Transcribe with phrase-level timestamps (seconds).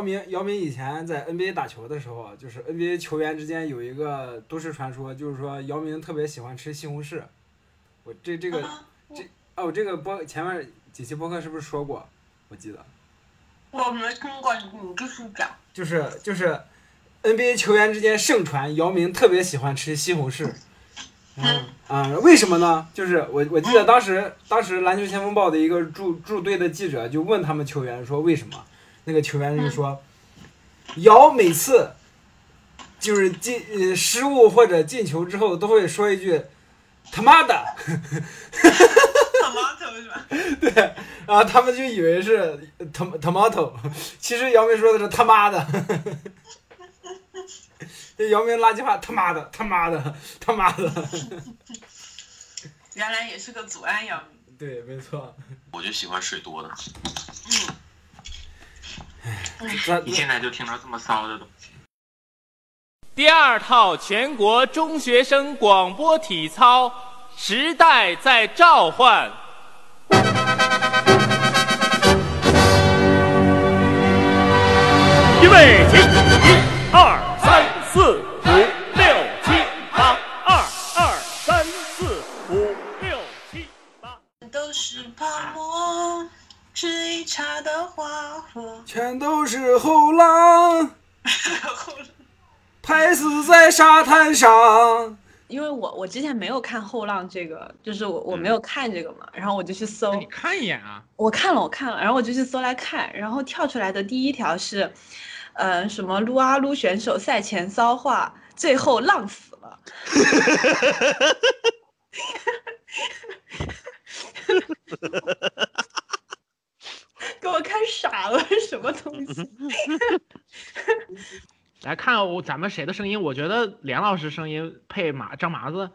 [0.00, 7.20] 姚明，姚明以前在 NBA 打球的时候，就是 NBA 球员之间有一个都市传说，就是说姚明特别喜欢吃西红柿。
[8.04, 8.82] 我这这个啊
[9.14, 9.22] 这
[9.56, 12.08] 哦，这个播前面几期播客是不是说过？
[12.48, 12.82] 我记得
[13.72, 15.50] 我没听过，你继续讲。
[15.74, 16.58] 就是就是
[17.22, 20.50] NBA 球员之间盛传姚明特别喜欢吃西红柿。
[21.36, 22.88] 嗯啊、为什么呢？
[22.94, 28.64] 就是我我记得当时当时篮球先锋报的一个驻驻队的记者就问他们球员说为什么，
[29.10, 30.00] 那个球员就说，
[30.98, 31.90] 姚每次
[33.00, 36.40] 就是进呃失误或者进球之后都会说一句
[37.10, 37.64] 他妈的
[39.42, 40.24] ，tomato 是吧？
[40.60, 40.70] 对，
[41.26, 43.72] 然后他们就以为是 tom tomato，
[44.20, 45.66] 其实姚明说的是他妈的。
[48.16, 51.08] 这姚明垃圾话，他妈的，他妈的，他妈的，
[52.94, 54.38] 原来也是个祖安姚明。
[54.56, 55.34] 对，没错。
[55.72, 56.68] 我就喜欢水多的。
[56.68, 57.74] 那
[60.04, 61.68] 你现在就听到这么骚的东西。
[63.14, 66.92] 第二套全国中学生广播体操，
[67.36, 69.30] 时代在召唤。
[75.42, 76.48] 预备起，一、
[76.92, 77.18] 二、
[87.20, 88.82] 是一茶的花火。
[88.86, 90.90] 全都是后浪，
[92.82, 95.18] 拍死在沙滩上。
[95.46, 104.90] 因为我我之前没有看《后浪》这个，就是我我没有看这个嘛，然后我就去搜，你看一眼啊，我看了我看了，然后我就去搜来看，然后跳出来的第一条是，
[105.52, 109.78] 呃，什么撸啊撸选手赛前骚话，最后浪死了。
[117.86, 119.48] 傻了，什么东西？
[121.82, 123.22] 来看我咱们谁的声音？
[123.22, 125.90] 我觉得梁老师声音配麻张麻子，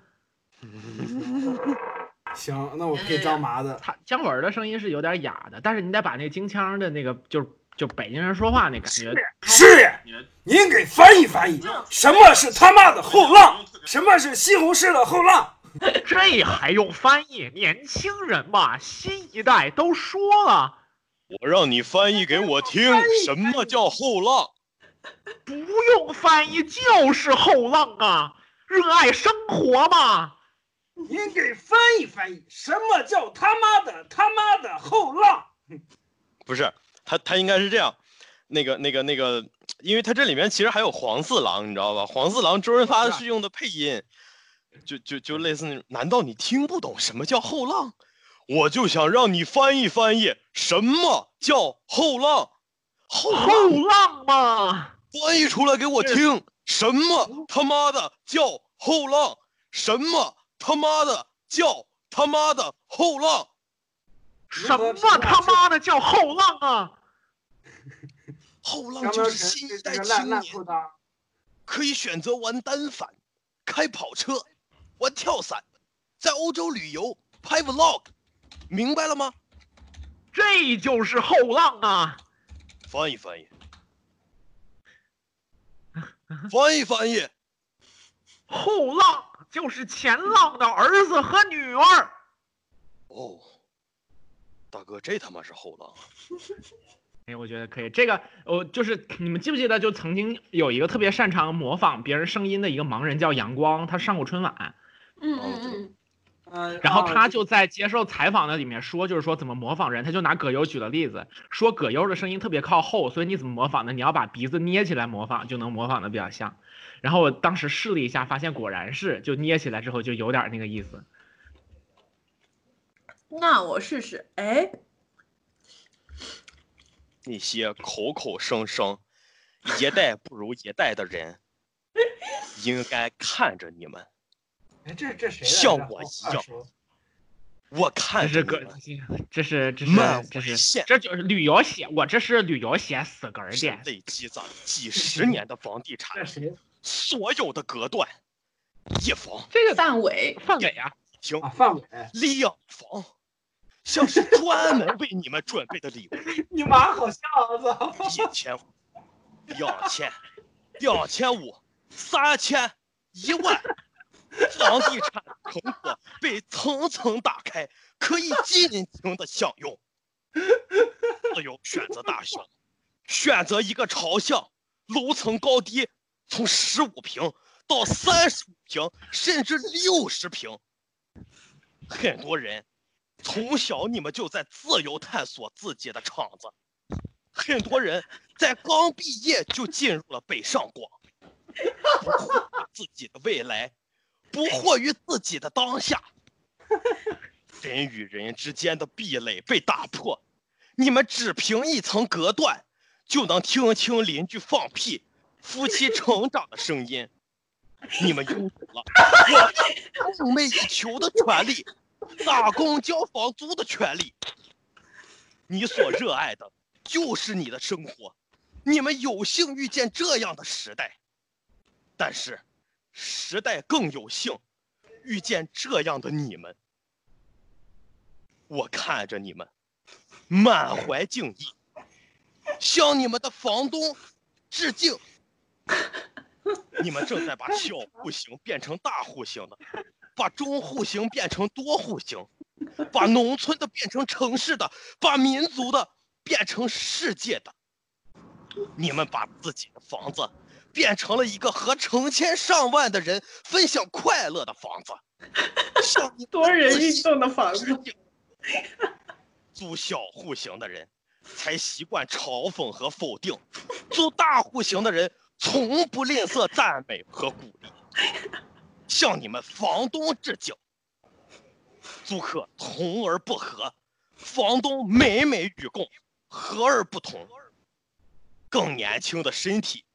[2.34, 3.78] 行，那我配张麻子。
[3.82, 9.90] 他姜文的声音是有点哑的，但是你得把那个京腔的那个，就是就北京人说话那感觉，是，
[10.44, 13.64] 您给翻译翻译，什么是他妈的后浪？
[13.86, 15.52] 什么是西红柿的后浪？
[16.06, 17.52] 这还用翻译？
[17.54, 20.80] 年轻人嘛，新一代都说了，
[21.28, 22.94] 我让你翻译给我听，
[23.26, 24.48] 什么叫后浪？
[25.44, 28.34] 不用翻译就是后浪啊，
[28.68, 30.34] 热爱生活嘛。
[31.10, 35.46] 您给翻译翻译，什么叫他妈的他妈的后浪？
[36.46, 36.72] 不是，
[37.04, 37.96] 他他应该是这样，
[38.48, 39.44] 那个那个那个，
[39.80, 42.06] 因为他这里面其实还有黄四郎，你知道吧？
[42.06, 44.02] 黄四郎周润发是用的配音，
[44.86, 45.84] 就就就类似那种。
[45.88, 47.94] 难道你听不懂什么叫后浪？
[48.48, 52.52] 我就想让你翻译翻译，什么叫后浪？
[53.08, 59.38] 后后浪浪嘛，翻译出来给我听，什么他妈的叫后浪？
[59.72, 63.48] 什么他妈的叫他妈的后浪？
[64.50, 66.92] 什么他妈的叫后浪啊？
[68.62, 70.42] 后浪就是新一代青年。
[71.66, 73.10] 可以选择玩单反、
[73.66, 74.46] 开跑车、
[75.00, 75.64] 玩跳伞，
[76.20, 78.02] 在欧洲旅游、拍 vlog，
[78.70, 79.32] 明白了吗？
[80.34, 82.18] 这就是后浪啊！
[82.90, 83.48] 翻译翻译，
[86.52, 87.28] 翻译翻译，
[88.46, 92.12] 后浪就是前浪的儿子和女儿。
[93.08, 93.40] 哦，
[94.70, 95.96] 大哥，这他妈是后浪啊！
[97.28, 97.90] 哎，我觉得可以。
[97.90, 104.76] 这个，我就是你们记不记得，就曾经有一个特别擅长模仿别人声音的一个盲人叫阳光，他上过春晚，
[105.22, 105.96] 嗯嗯嗯，嗯，
[106.82, 113.94] 然后啊他就在接受采访的里面说，就是说怎么模仿人，他就拿葛优举了例子，说葛优的声音特别靠后，所以你怎么模仿呢？
[113.94, 116.58] 你要把鼻子捏起来模仿，就能模仿的比较像。
[117.02, 121.04] 然后我当时试了一下，发现果然是，就捏起来之后就有点那个意思。
[123.28, 124.30] 那我试试。
[124.36, 124.72] 哎，
[127.26, 129.00] 那些口口声声
[129.80, 131.40] 一代不如一代的人，
[132.64, 134.06] 应该看着你们。
[134.86, 135.60] 哎，这这谁来着？
[135.60, 136.44] 像我一样
[137.70, 143.78] 我这是葛看这个，，这是这漫是这是线这就是旅游写，我这是旅游写死根儿是的。
[143.86, 148.08] 累积攒 几十年的房地产，谁所有的隔断，
[149.04, 151.50] 一房、这个范伟，范伟啊，厅、啊？
[151.50, 151.84] 范伟，
[152.14, 153.04] 两房，
[153.84, 156.16] 像是专门为你们准备的礼物。
[156.56, 157.20] 你妈好像
[157.62, 158.08] 我操！
[158.08, 158.62] 一千五、
[159.48, 160.14] 两千、
[160.80, 161.56] 两千五、
[161.90, 162.72] 三千、
[163.12, 163.60] 一万，
[164.58, 169.80] 房地产成果被层层打开，可以尽情的享用。
[171.34, 172.38] 自由选择大学，
[173.08, 174.52] 选择一个朝向，
[174.88, 175.88] 楼层高低
[176.28, 177.32] 从十五平
[177.68, 180.60] 到三十五平，甚至六十平。
[181.88, 182.66] 很多人
[183.24, 186.50] 从小你们就在自由探索自己的场子，
[187.32, 188.04] 很多人
[188.38, 190.92] 在刚毕业就进入了北上广，
[192.74, 193.72] 自己的未来，
[194.36, 196.04] 不惑于自己的当下。
[197.62, 200.22] 人与人之间的壁垒被打破，
[200.76, 202.66] 你们只凭一层隔断，
[203.08, 205.06] 就能听清邻居放屁、
[205.40, 207.08] 夫妻成长的声音。
[208.02, 208.84] 你们拥有了
[209.32, 211.66] 我梦寐以求的权利，
[212.26, 214.14] 打工交房租的权利。
[215.48, 216.52] 你所热爱的
[216.84, 218.14] 就是你的生活，
[218.64, 220.98] 你们有幸遇见这样的时代，
[221.96, 222.42] 但是
[222.98, 224.40] 时代更有幸
[225.04, 226.56] 遇见这样的你们。
[228.48, 229.48] 我看着你们，
[230.28, 231.46] 满怀敬意，
[232.60, 233.96] 向你们的房东
[234.50, 234.98] 致敬。
[236.82, 239.58] 你们正在把小户型变成大户型的，
[240.16, 242.26] 把中户型变成多户型，
[242.94, 245.90] 把农村的变成城市的，把民族的
[246.24, 247.54] 变成世界的。
[248.78, 250.30] 你们把自己的房子
[250.76, 254.94] 变成了一个和成千上万的人分享快乐的房子，
[255.82, 257.66] 像你 多人运动的房子。
[259.54, 260.86] 租小户型的人
[261.24, 263.34] 才习惯嘲讽和否定，
[263.90, 267.70] 租大户型的人从不吝啬赞美和鼓励。
[268.90, 270.54] 向你们房东致敬。
[272.04, 273.74] 租客同而不和，
[274.16, 275.88] 房东美美与共，
[276.28, 277.26] 和而不同。
[278.50, 279.86] 更年轻的身体，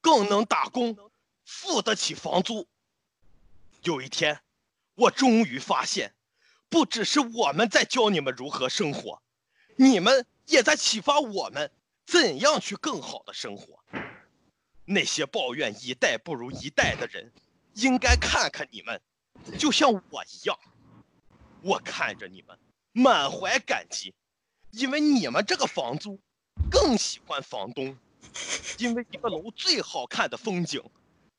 [0.00, 0.96] 更能打工，
[1.44, 2.66] 付得起房租。
[3.82, 4.40] 有一天，
[4.94, 6.14] 我终于发现。
[6.68, 9.20] 不只是我们在教你们如何生活，
[9.74, 11.68] 你们也在启发我们
[12.06, 13.82] 怎样去更好的生活。
[14.84, 17.32] 那些抱怨一代不如一代的人，
[17.74, 19.02] 应该看看你们，
[19.58, 20.56] 就像我一样。
[21.60, 22.56] 我看着你们，
[22.92, 24.14] 满怀感激，
[24.70, 26.20] 因为你们这个房租
[26.70, 27.98] 更喜欢房东，
[28.78, 30.82] 因为一个楼最好看的风景，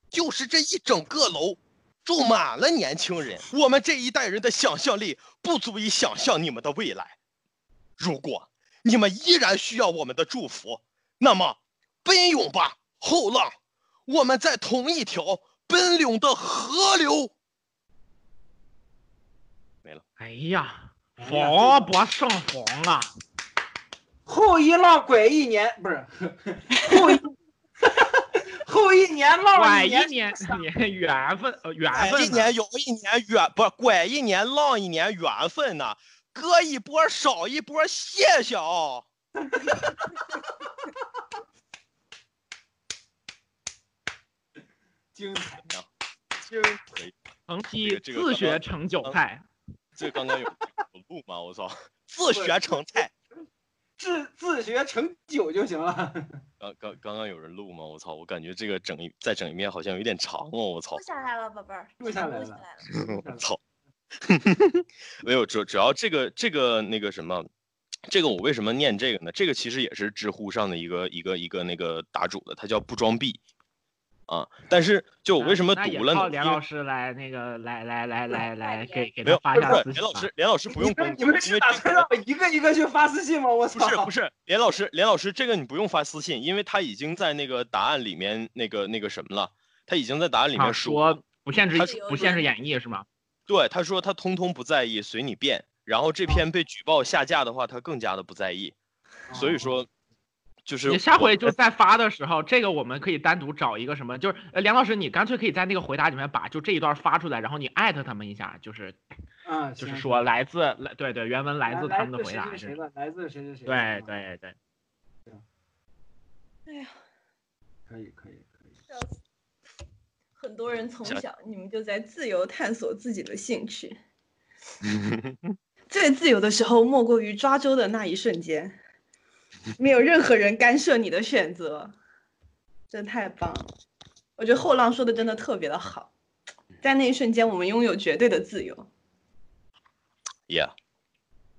[0.09, 1.57] 就是这一整个楼。
[2.03, 7.19] 住满了年轻人，我们这一代人的想象力不足以想象你们的未来。
[7.95, 8.49] 如果
[8.81, 10.81] 你们依然需要我们的祝福，
[11.19, 11.59] 那么
[12.01, 13.53] 奔涌吧，后浪！
[14.05, 17.31] 我们在同一条奔涌的河流。
[19.83, 20.03] 没了。
[20.15, 22.99] 哎呀，防不胜防啊！
[24.31, 26.07] 后一浪拐一年，不是
[26.97, 27.19] 后一。
[28.67, 30.33] 后一年浪拐一年，
[30.93, 35.97] 缘分，呃缘分一年有一年缘，不是拐一年浪一年缘分呢，
[36.31, 39.03] 割一波少一波，谢谢 啊！
[45.13, 45.83] 精彩呀，
[46.47, 47.11] 精彩！
[47.47, 49.41] 成批自学成韭刚菜。
[49.97, 51.41] 这刚刚有有录吗？
[51.41, 51.69] 我操，
[52.07, 53.11] 自学成才。
[54.01, 56.11] 自自学成酒就行了。
[56.57, 57.85] 刚刚刚刚有人录吗？
[57.85, 61.03] 我操，我感觉这个整一再整一遍好像有点长哦，我操录。
[61.03, 63.21] 下来了，宝贝儿，录下来了录下来了。
[63.23, 63.61] 我 操！
[65.23, 67.45] 没有，主主要这个这个那个什么，
[68.09, 69.31] 这个我为什么念这个呢？
[69.31, 73.39] 这个其实也是知乎上的一个一个一个那个答主的，他叫不装逼
[74.31, 74.47] 啊。
[74.69, 83.49] 但是就我为什么那也读了连老师来那个来来来来 来给给没有，他发不是不是，一下私信吧连老师，连老师不用你们你们因为这个是打算让我一个一个去发私信吗？
[83.49, 83.87] 我操！
[83.87, 89.51] 不是不是，连老师连老师，这个你不用发私信，因为他已经在那个答案里面那个那个什么了，
[89.85, 93.03] 他已经在答案里啊面说不限制不限制演绎是吗？
[93.45, 95.63] 对，他说他通通不在意，随你便。
[95.83, 98.73] 然后这篇被举报下架的话，他更加的不在意。
[99.33, 99.85] 所以说，
[100.63, 108.93] 就是你下回就在发的时候，这个我们可以单独找一个什么，就是呃梁老师，你干脆可以在那个回答里面把就这一段发出来，然后你艾特他们一下，就是
[109.47, 113.65] 嗯，就是说来自来对对原文来自他们的回谁答是，谁谁的，来自谁谁谁。
[113.65, 114.53] 对啊，对对，
[116.67, 116.87] 哎呀，
[117.87, 118.71] 可以可以可以。
[120.33, 123.97] 很多人从小你们就在自由探索自己的兴趣。
[125.89, 128.79] 最自由的时候，莫过于抓周的那一瞬间，
[129.77, 131.91] 没有任何人干涉你的选择，
[132.89, 133.65] 真的太棒了！
[134.35, 136.13] 我觉得后浪说的真的特别的好，
[136.81, 138.89] 在那一瞬间，我们拥有绝对的自由。
[140.47, 140.71] ，yeah，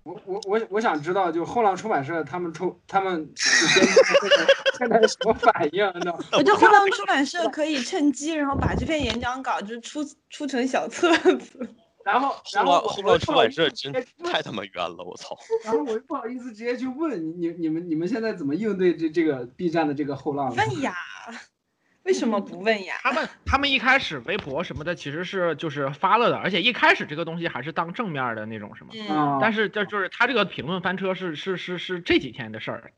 [0.03, 5.87] 我我我我想知道，就后浪出版社他们出他们 现在什么反应？
[5.95, 6.25] 你知道吗？
[6.33, 11.69] 我觉得后浪出版社可以趁机，然后把这篇演讲稿就是出出成小册子。
[12.05, 13.93] 然后然后后我我浪后浪出版社真
[14.25, 15.37] 太他妈冤了，我操！
[15.65, 20.57] 然后我又不好意思直接去问你你你们你们现在怎么应对这这个 B 站的这个后浪呢？
[20.57, 20.95] 问呀，
[22.05, 22.97] 为什么不问呀？
[23.03, 28.93] 他们他们一开始微博什么的其实是就是发了的，而且一开始这个东西还是当正面的那种什么，
[29.41, 32.93] 但是这就是他这个评论翻车是是是是这几天的事儿，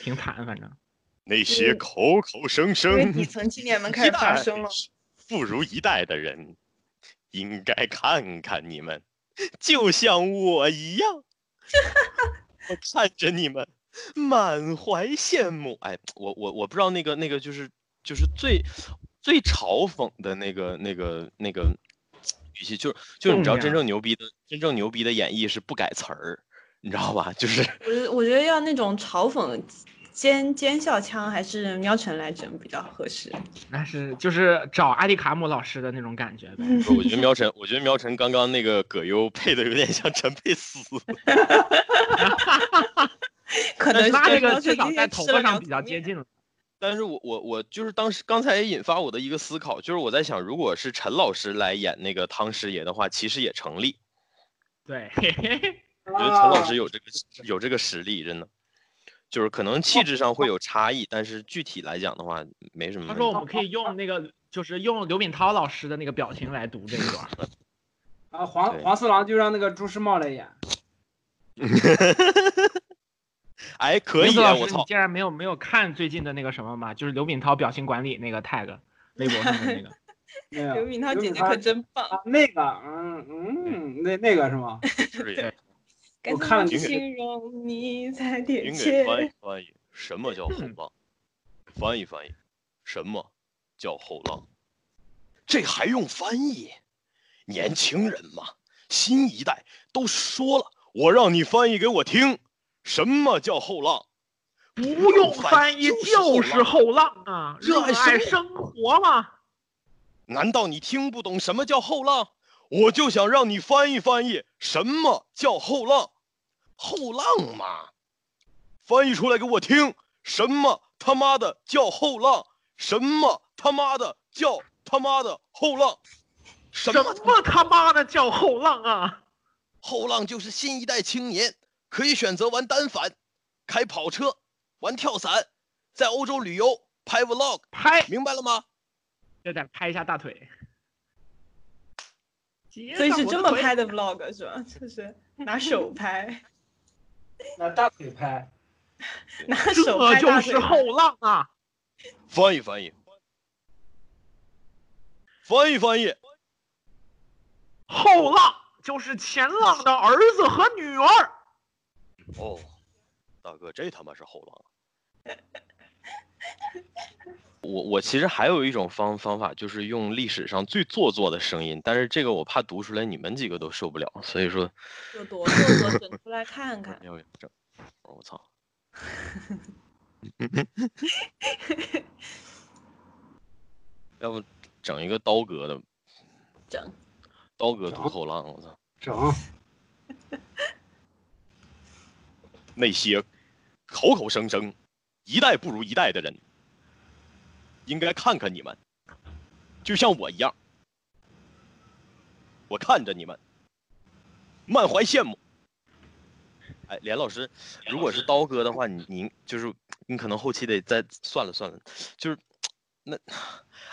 [0.00, 0.70] 挺惨，反正。
[1.26, 4.68] 那些口口声声为底层青年们开始发声了。
[5.26, 6.54] 不如一代的人，
[7.34, 9.02] 应该看看你们，
[9.60, 11.24] 就像我一样。
[12.70, 13.66] 我看着你们，
[14.14, 15.76] 满怀羡慕。
[15.80, 17.68] 哎，我我我不知道那个那个就是
[18.02, 18.62] 就是最
[19.20, 21.76] 最嘲讽的那个那个那个
[22.60, 26.38] 语气，就是就是你知道真正牛逼的真正牛逼的演绎是不改词儿，
[26.80, 27.32] 你知道吧？
[27.32, 29.60] 就是我觉得我觉得要那种嘲讽
[30.14, 33.32] 奸奸笑腔，还是喵晨来整比较合适。
[33.68, 36.64] 那是就是找阿迪卡姆老师的那种感觉呗。
[36.96, 40.78] 我觉得 喵晨，我觉得喵晨刚刚那个葛优配的有点像陈佩斯。
[43.76, 45.82] 可能是他这个至少在头发上比较。
[45.82, 46.24] 接近了。
[46.78, 53.96] 但是我我我就是当时刚才也引发我的一个思考，就是我在想，如果是陈老师来演那个汤师爷的话，其实也成立。
[54.86, 57.04] 对，嘿嘿嘿我觉得陈老师有这个
[57.44, 58.46] 有这个实力，真的，
[59.30, 63.06] 就是可能气质上会有差异，但是具体来讲的话，没什么。
[63.08, 67.28] 他说我们可以用那个就是用刘敏涛老师的那个表情来读这一段。
[68.30, 70.48] 啊，黄黄四郎就让那个朱时茂来演。
[73.78, 74.84] 哎，可以啊，我操！
[74.86, 76.94] 竟然没有没有看最近的那个什么吗？
[76.94, 78.78] 就是刘敏涛表情管理那个 tag，
[79.16, 79.90] 微博上的那个。
[80.74, 84.80] 刘敏涛姐姐可真棒，啊，那个，嗯嗯，那那个是吗？
[84.82, 85.54] 就是该
[86.26, 89.30] 我看了形容你才您贴给翻译。
[89.40, 90.92] 翻译，什么叫后浪？
[91.66, 92.30] 翻译翻译，
[92.82, 93.32] 什么
[93.76, 94.46] 叫后浪？
[95.46, 96.70] 这还用翻译？
[97.44, 98.54] 年轻人嘛，
[98.88, 102.38] 新一代都说了，我让你翻译给我听，
[102.82, 104.06] 什么叫后浪？
[104.74, 109.28] 不用翻译就是后浪啊，热热爱爱生生活嘛。
[110.26, 112.30] 难道你听不懂什么叫后浪？
[112.70, 116.10] 我就想让你翻译翻译，什么叫后浪？
[116.76, 117.90] 后浪嘛，
[118.84, 122.46] 翻译出来给我听，什么他妈的叫后浪？
[122.76, 125.98] 什么他妈的叫他妈的后浪？
[126.70, 129.22] 什什么么他妈的叫后浪啊？
[129.80, 131.54] 后浪就是新一代青年
[131.88, 133.14] 可以选择玩单反、
[133.66, 134.36] 开跑车、
[134.80, 135.46] 玩跳伞，
[135.92, 138.64] 在欧洲旅游、拍 vlog，拍，明白了吗？
[139.44, 140.48] 就得拍一下大腿。
[142.96, 143.86] 所以是这么拍的。
[143.86, 144.64] 的 vlog 是吧？
[144.66, 146.42] 就是拿手拍，
[147.58, 148.50] 拿大腿拍。
[149.48, 151.50] 拿手这就是后浪啊！
[152.28, 152.92] 翻译翻译，
[155.42, 156.14] 翻译翻译。
[157.86, 161.06] 后浪就是前浪的儿子和女儿。
[162.38, 162.58] 哦，
[163.42, 164.64] 大哥，这他妈是后浪
[165.24, 165.26] 啊！
[167.64, 174.70] 我我其实还有一种方方法，就是用历史上最做作的声音，但是这个我怕读出来你们几个都受不了，所以说
[175.16, 177.00] 有多做作，整出来看看。
[177.02, 177.50] 要整。
[178.02, 178.40] 我操！
[184.20, 184.42] 要不
[184.82, 185.80] 整一个刀哥的，
[186.68, 186.92] 整
[187.56, 188.78] 刀哥读后浪，我操！
[189.00, 189.32] 整。
[192.74, 193.22] 那些
[193.86, 194.74] 口口声声
[195.24, 196.38] 一代不如一代的人，
[197.86, 198.76] 应该看看你们，
[199.82, 200.54] 就像我一样，
[202.68, 203.38] 我看着你们，
[204.66, 205.38] 满怀羡慕。
[206.86, 207.50] 哎，连老师，
[207.88, 209.72] 如果是刀哥的话，你您就是
[210.06, 211.78] 你可能后期得再算了算了，
[212.18, 212.38] 就是
[213.04, 213.18] 那，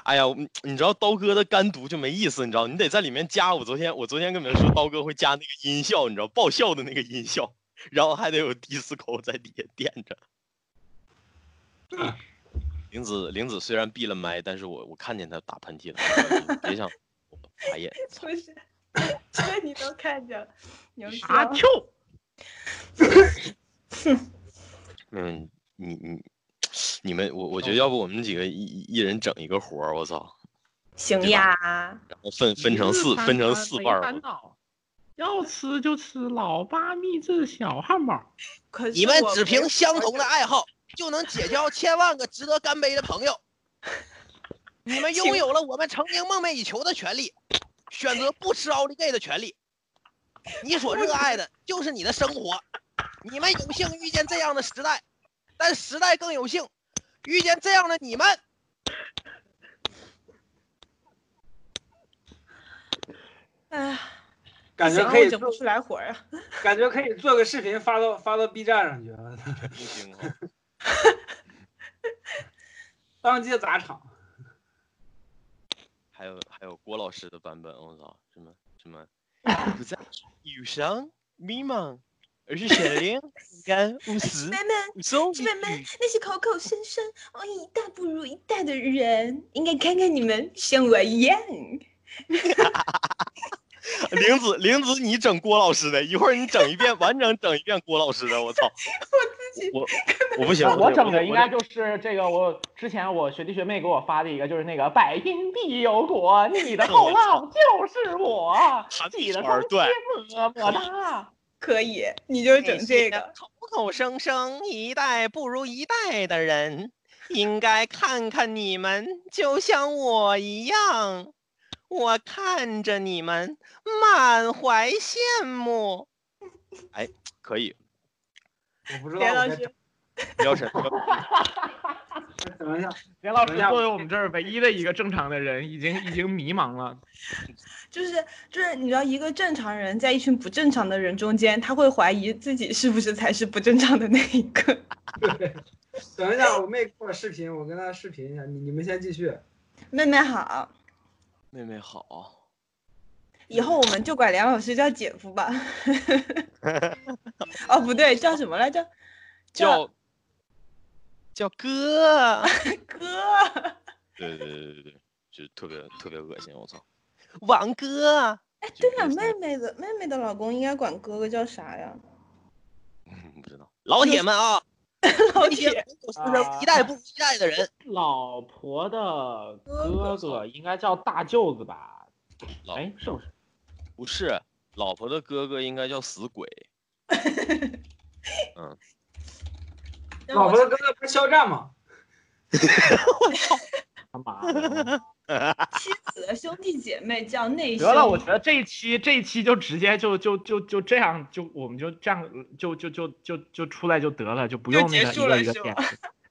[0.04, 0.24] 哎呀，
[0.64, 3.56] 你知道刀哥的干读就没意思，你知道，你得在里面加。
[3.56, 7.54] 我昨天我昨天跟你们说，刀哥会加那个音效，你知道爆笑的那个音效，
[7.92, 10.18] 然后还得有迪斯科在底下垫着。
[12.92, 15.98] 玲子玲子虽然闭了麦，但是我我看见她打喷嚏了，
[16.62, 16.90] 别想
[17.30, 17.38] 我
[17.72, 17.92] 打眼。
[18.20, 18.54] 不是，
[19.32, 20.48] 这你都看见了，
[20.96, 21.68] 牛逼了阿秋，
[25.12, 26.22] 嗯，你你
[27.02, 30.36] 你们，我我觉得要不我们几个一一一人整一个活儿，我操，
[30.98, 31.58] 行呀，
[32.10, 34.22] 然后分分成四分成四半儿
[35.16, 38.34] 要吃就吃老八秘制小汉堡。
[38.70, 43.40] 可是你们只凭相同的爱好，就能结交千万个值得干杯的朋友。
[44.84, 47.34] 你们拥有了我们曾经梦寐以求的权利，
[47.92, 49.56] 选择不吃奥利给的权利。
[50.64, 52.60] 你所热爱的就是你的生活。
[53.24, 55.02] 你们有幸遇见这样的时代，
[55.56, 56.68] 但时代更有幸
[57.26, 58.40] 遇见这样的你们。
[63.70, 64.00] 哎，
[64.76, 66.26] 感觉可以整不，出来活儿啊。
[66.64, 70.36] 感觉可以做个视频发到发到 B 站上去，全明星啊！
[73.22, 74.02] 当街砸场。
[76.12, 79.08] 还有还有郭老师的版本，我操，什么什么，
[79.78, 79.98] 不再
[80.44, 81.98] 忧伤迷茫，
[82.46, 83.34] 而是善良、勇
[83.66, 91.42] 敢、无私、妹妹，无所姐妹们畏惧。，那些口口声声哦一代不如一代的人，应该看看你们像我一样。
[94.12, 98.66] 玲子，玲子，你整郭老师的，一会儿你整一遍，完整整一遍郭老师的，我操！
[99.12, 99.18] 我
[99.54, 99.86] 自己我
[100.40, 108.56] 我不行，我整的应该就是这个，我之前我学弟学妹给我发的一个，就是那个百因必有果，你的 后浪就是我，
[109.12, 109.86] 记得圈儿对
[110.34, 111.30] 么么哒。
[111.60, 113.20] 可以，你就整这个。
[113.38, 116.92] 口口声声一代不如一代的人，
[117.30, 121.28] 应该看看你们，就像我一样。
[121.92, 123.58] 我看着你们，
[124.02, 126.08] 满怀羡慕。
[126.94, 127.06] 哎
[127.42, 127.76] 可以，
[128.94, 129.70] 我不知 道连老师
[130.46, 130.72] 姚晨，
[132.58, 136.98] 等一下， 连 老师作为我们这儿唯一的一个正常的人，已经已经迷茫了。
[137.90, 144.80] 就是就是，你知道，一个正常人在一群不正常的人中间，他会怀疑自己是不是才是不正常的那一个。
[146.16, 149.34] 等一下，我妹给我视频，我跟她视频一下，你你们先继续。
[149.90, 150.72] 妹妹好，
[151.52, 152.48] 妹妹好，
[153.48, 155.52] 以后我们就管梁老师叫姐夫吧。
[157.68, 158.88] 哦，不对，叫什么来着？
[159.52, 159.90] 叫
[161.34, 162.42] 叫哥，
[162.88, 162.98] 哥。
[164.16, 166.82] 对对对对对对，就特别特别恶心，我操！
[167.42, 171.94] 王哥，哎，对了，就类似妹妹的妹妹的老公应该管哥哥叫啥呀？
[173.06, 174.64] 嗯不知道，老铁们啊，
[175.34, 182.06] 老铁，口口声声一代不如一代的人， 老婆的哥哥哥应该叫大舅子吧？
[182.76, 183.26] 哎，是不是？
[183.96, 184.42] 不是
[184.76, 186.48] 老婆的哥哥应该叫死鬼，
[188.56, 188.78] 嗯，
[190.28, 191.72] 老婆的哥哥不是肖战吗？
[194.12, 195.02] 他妈的！
[195.80, 197.88] 妻子的兄弟姐妹叫内兄。
[197.88, 205.76] 得了，我觉得这一期这一期就直接就就就就这样，就我们就这样就就就就就出来就得了，就不用那个一个一个是吗点。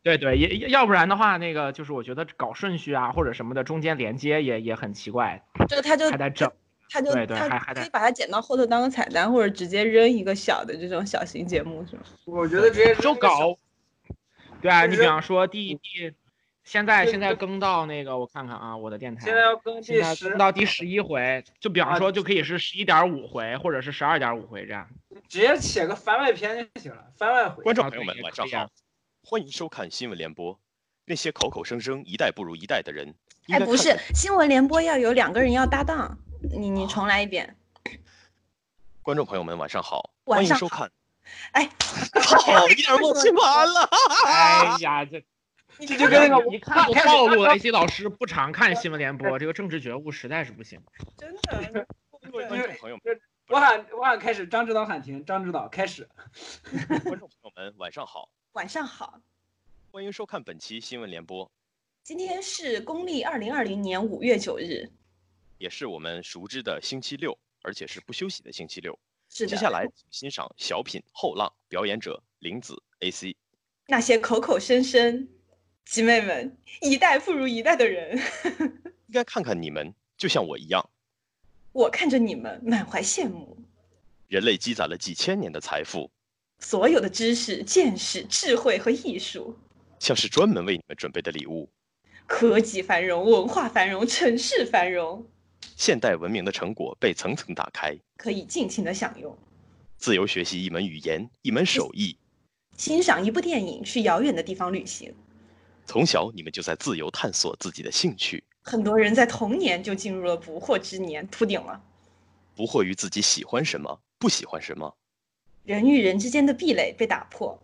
[0.02, 6.50] 对对，也要不然的话，那个就是我觉得搞顺序啊或者什么的，中间连接也也很奇怪，就他就还在整。
[6.92, 12.02] 他就对对还还得可以把它剪到后头当个彩蛋，或者直接扔一个小的这种小型节目，是吗？
[12.24, 13.56] 我觉得直接就搞。
[14.60, 16.12] 对啊，你比方说第第，
[16.64, 24.86] 现在现在更到那个，我看看啊，我的电台现在要更现在第十更，到第十一回，就比方啊说就可以是十一点五回，或者是十二点五回这样。
[25.28, 27.64] 直接写个番外篇就行了，番外回。
[27.64, 28.68] 观众朋友们晚上好，
[29.24, 30.58] 欢迎收看新闻联播。
[31.06, 33.12] 那些口口声声一代不如一代的人，
[33.48, 36.16] 哎，不是新闻联播要有两个人要搭档，
[36.56, 37.56] 你你重来一遍。
[39.02, 40.92] 观众朋友们晚上好，晚上好欢迎收看。
[41.52, 41.68] 哎，
[42.44, 43.88] 好一点默契完了，
[44.26, 45.20] 哎呀，这
[45.86, 47.50] 这就跟那个一看就暴露了。
[47.50, 50.80] AC 老师不常看新闻联播，这个政治觉悟实在是不行。
[51.16, 51.86] 真的，
[52.30, 56.08] 观众朋友们，我喊我喊开始，张指导喊停，张指导开始。
[57.04, 59.20] 观众朋友们晚上好，晚上好，
[59.90, 61.50] 欢迎收看本期新闻联播，
[62.02, 64.90] 今天是公历二零二零年五月九日。
[65.58, 68.98] 也是我们熟知的星期六，而且是不休息的星期六。
[69.28, 73.36] 是，接下来请欣赏小品《后浪》，表演者林子 AC。
[73.86, 75.28] 那些口口声声，
[75.84, 78.16] 姐妹们，一代不如一代的人，
[79.08, 80.88] 应该看看你们，就像我一样，
[81.72, 83.56] 我看着你们满怀羡慕。
[84.28, 86.08] 人类积攒了几千年的财富，
[86.60, 89.58] 所有的知识、见识、智慧和艺术，
[89.98, 91.68] 像是专门为你们准备的礼物。
[92.26, 95.26] 科技繁荣、文化繁荣、城市繁荣，
[95.76, 99.36] 现代文明的成果被层层打开，可以尽情的享用。
[99.96, 102.16] 自由学习一门语言、一门手艺。
[102.76, 105.12] 欣赏一部电影，去遥远的地方旅行。
[105.90, 111.82] 从小你们就在自由探索自己的兴趣，很多人在童年就进入了不惑之年，秃顶了。
[112.54, 114.96] 不惑于自己喜欢什么，不喜欢什么。
[115.64, 117.60] 人与人之间的壁垒被打破，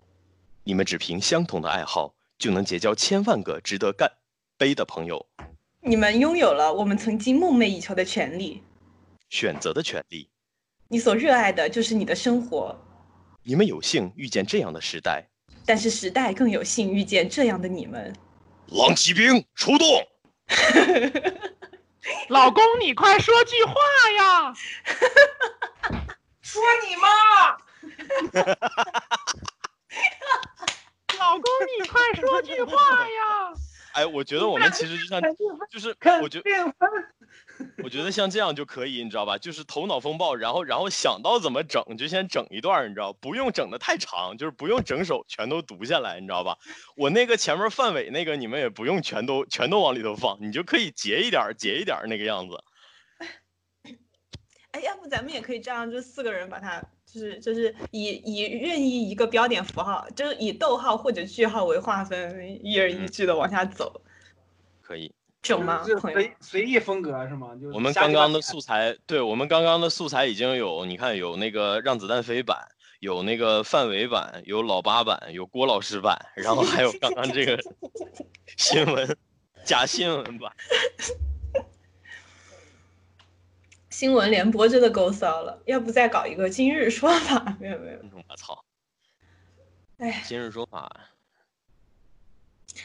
[0.65, 4.11] 你们只凭相同的爱好，就能结交千万个值得干
[4.59, 5.25] 杯的朋友。
[5.81, 8.61] 你们拥有了我们曾经梦寐以求的权利。
[9.31, 10.29] 选择的权利，
[10.89, 12.77] 你所热爱的就是你的生活，
[13.45, 15.29] 你们有幸遇见这样的时代。
[15.67, 18.15] 但是时代更有幸遇见这样的你们。
[18.69, 19.87] 狼骑兵出动！
[22.29, 23.75] 老公，你快说句话
[24.17, 24.55] 呀！
[26.41, 27.59] 说你妈！
[31.19, 31.43] 老公，
[31.81, 32.73] 你快说句话
[33.09, 33.53] 呀！
[33.97, 35.23] 哎，我觉得我们其实就像，
[35.71, 36.51] 就是我觉得，
[37.83, 39.39] 我觉得像这样就可以，你知道吧？
[39.39, 46.59] 就是头脑风暴，然后然后想到怎么整就先整一段儿，你知道，不用整的太长，就是不用整首全都读下来，你知道吧？
[46.95, 52.63] 我那个前面范伟那个你们也不用全都全都往里头放，你就可以截一点截一点那个样子。
[54.73, 56.85] 哎，要不咱们也可以这样，就四个人把它，
[57.17, 64.03] 就是就是以以任意一个标点符号，就是以逗号或者句号为划分，一人一句的往下走，
[64.83, 65.83] 可以，整吗？
[65.83, 67.57] 随随意风格是吗？
[67.61, 72.69] 就我们刚刚的素材，对我们刚刚的素材已经有，你看有那个让子弹飞版，
[73.01, 77.59] 有那个范伟版，有老八版，有郭老师版，然后还有刚刚这个
[78.59, 79.17] 新闻
[79.65, 80.53] 假新闻版。
[83.97, 87.43] 新闻联播真的够骚了，要不再搞一个今日说法？
[87.59, 88.63] 没有没有，我操！
[89.97, 90.95] 哎，今日说法，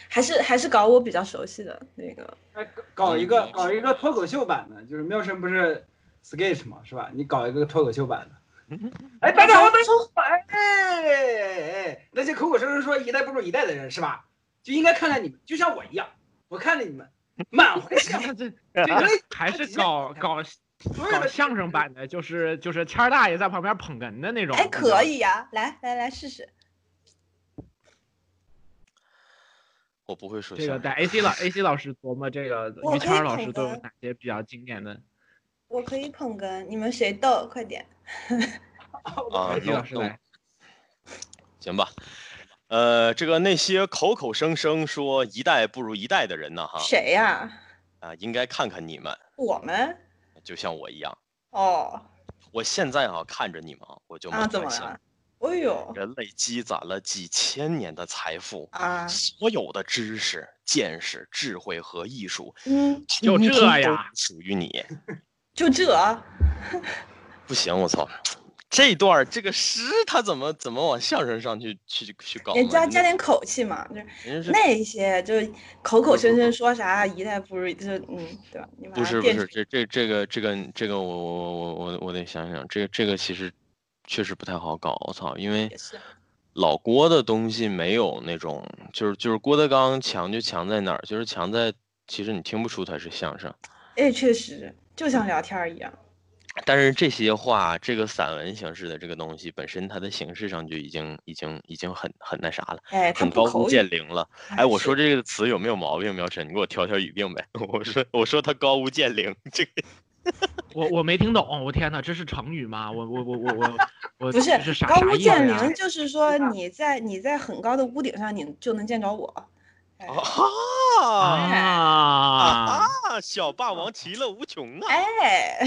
[0.08, 5.86] 还是还是搞我比较熟悉的那个，哎搞搞一个嗯搞一个脱口秀版的，就是妙神不是
[6.24, 7.12] sketch 嘛，是吧？
[7.14, 8.80] 你搞一个脱口秀版的。
[9.20, 14.26] 哎，大家好，大家好，哎哎哎，那些口口声声说一代不如一代的人是吧？
[14.64, 16.08] 就应该看看你们，就像我一样，
[16.48, 17.06] 我看着你们
[17.50, 18.54] 满怀相那 这
[19.36, 20.42] 还是搞搞
[21.12, 24.56] 搞相声版的，就是就是谦儿大爷在旁边捧哏的那种。
[24.58, 26.48] 哎，可以呀、来来来试试。
[30.06, 35.00] 我不会说这个在相声 AC 老 AC 老师琢磨这个于谦儿老师都有哪些比较经典的？
[35.68, 37.48] 我可以捧哏，你们谁逗？
[37.50, 37.86] 快点！
[39.32, 40.20] 啊那老师来，
[41.62, 41.88] 行吧。
[42.68, 47.50] 呃，这个那些口口声声说一代不如一代的人呢，哈谁呀、
[48.00, 49.98] 啊，应该看看你们，我们？
[50.44, 51.18] 就像我一样。
[51.52, 52.02] 哦，
[52.52, 55.00] 我现在啊看着你们啊，我就啊，满怀羡慕怎么了？
[55.40, 64.86] 哎呦，人类积攒了几千年的财富，啊，所有的知识、见识、智慧和艺术，嗯，就这呀属于你。
[65.54, 66.22] 就这，
[67.48, 68.08] 不行，我操！
[68.72, 72.60] 这段这个诗，他怎么怎么往相声上去去去搞呢？
[72.62, 73.96] 也加加点口气嘛，就
[74.42, 78.68] 是那些就是口口声声说啥一代不如一，就是嗯，对吧？
[78.78, 83.52] 你不是不是这这这个这个这个我我我我我得想想，这个这个其实
[84.08, 85.70] 确实不太好搞，我操，因为
[86.54, 91.74] 老郭的东西没有那种，就是就是郭德纲强就强在哪儿，就是强在
[92.08, 93.54] 其实你听不出他是相声，
[93.96, 95.94] 哎，确实就像聊天儿一样。
[96.66, 104.28] 但是这些话，这个散文形式的这个东西本身它的形式上就已经已经已经很很那啥了，哎，很高屋建瓴了。
[104.50, 106.14] 哎，哎我说这个词有没有毛病？
[106.14, 107.46] 苗晨，你给我调调语病呗。
[107.72, 109.72] 我说我说他高屋建瓴，这个
[110.76, 112.92] 我我没听懂，我天呐，这是成语吗？
[112.92, 113.78] 我我我我我
[114.20, 115.18] 我不是是高屋？
[115.18, 119.50] 建瓴，就是说你在你在很高的屋顶上，你就能见着我。
[120.02, 123.22] 哎啊啊，啊！
[123.22, 124.88] 小霸王其乐无穷 啊！
[124.90, 125.60] 哎，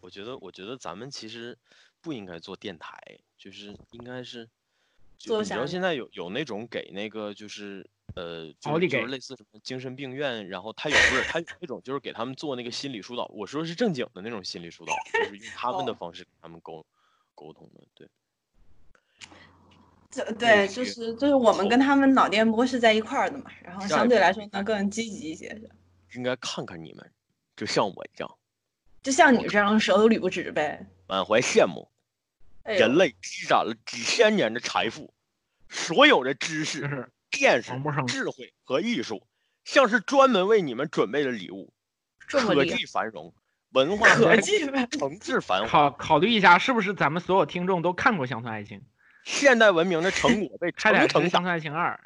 [0.00, 1.56] 我觉得我觉得咱们其实
[2.00, 2.98] 不应该做电台，
[3.36, 4.48] 就是应该是。
[5.18, 16.86] 就你知道现在有有那种给那个就是呃，就是就是类似什么精神病院，然后他有不是他有那种就是给他们做那个心理疏导，我说是正经的那种心理疏导，就是用他们的哦方式跟他们沟
[17.34, 18.08] 沟通的，对。
[20.10, 25.48] 这对，就是就是我们跟他们脑电波是在一块儿的嘛，然后相对来说呢更积极一些，
[26.08, 27.10] 是应该看看你们，
[27.56, 28.30] 就像我一样，
[29.02, 30.84] 就像你这样舌头捋不直呗。
[31.06, 31.88] 满怀羡慕。
[32.62, 35.14] 哎人类积攒了几千年的财富，
[35.70, 37.72] 所有的知识、就是见识
[38.06, 39.22] 智慧和艺术，
[39.64, 41.72] 像是专门为你们准备的礼物。
[42.26, 43.32] 科技繁荣，
[43.72, 44.58] 文化科繁荣技，
[44.90, 48.78] 城市繁华，考考虑一下，是不是咱们所有听众都看过《乡村爱情》？
[49.24, 51.98] 现代文明的成果被 差点是《层层打，乡村爱情二》。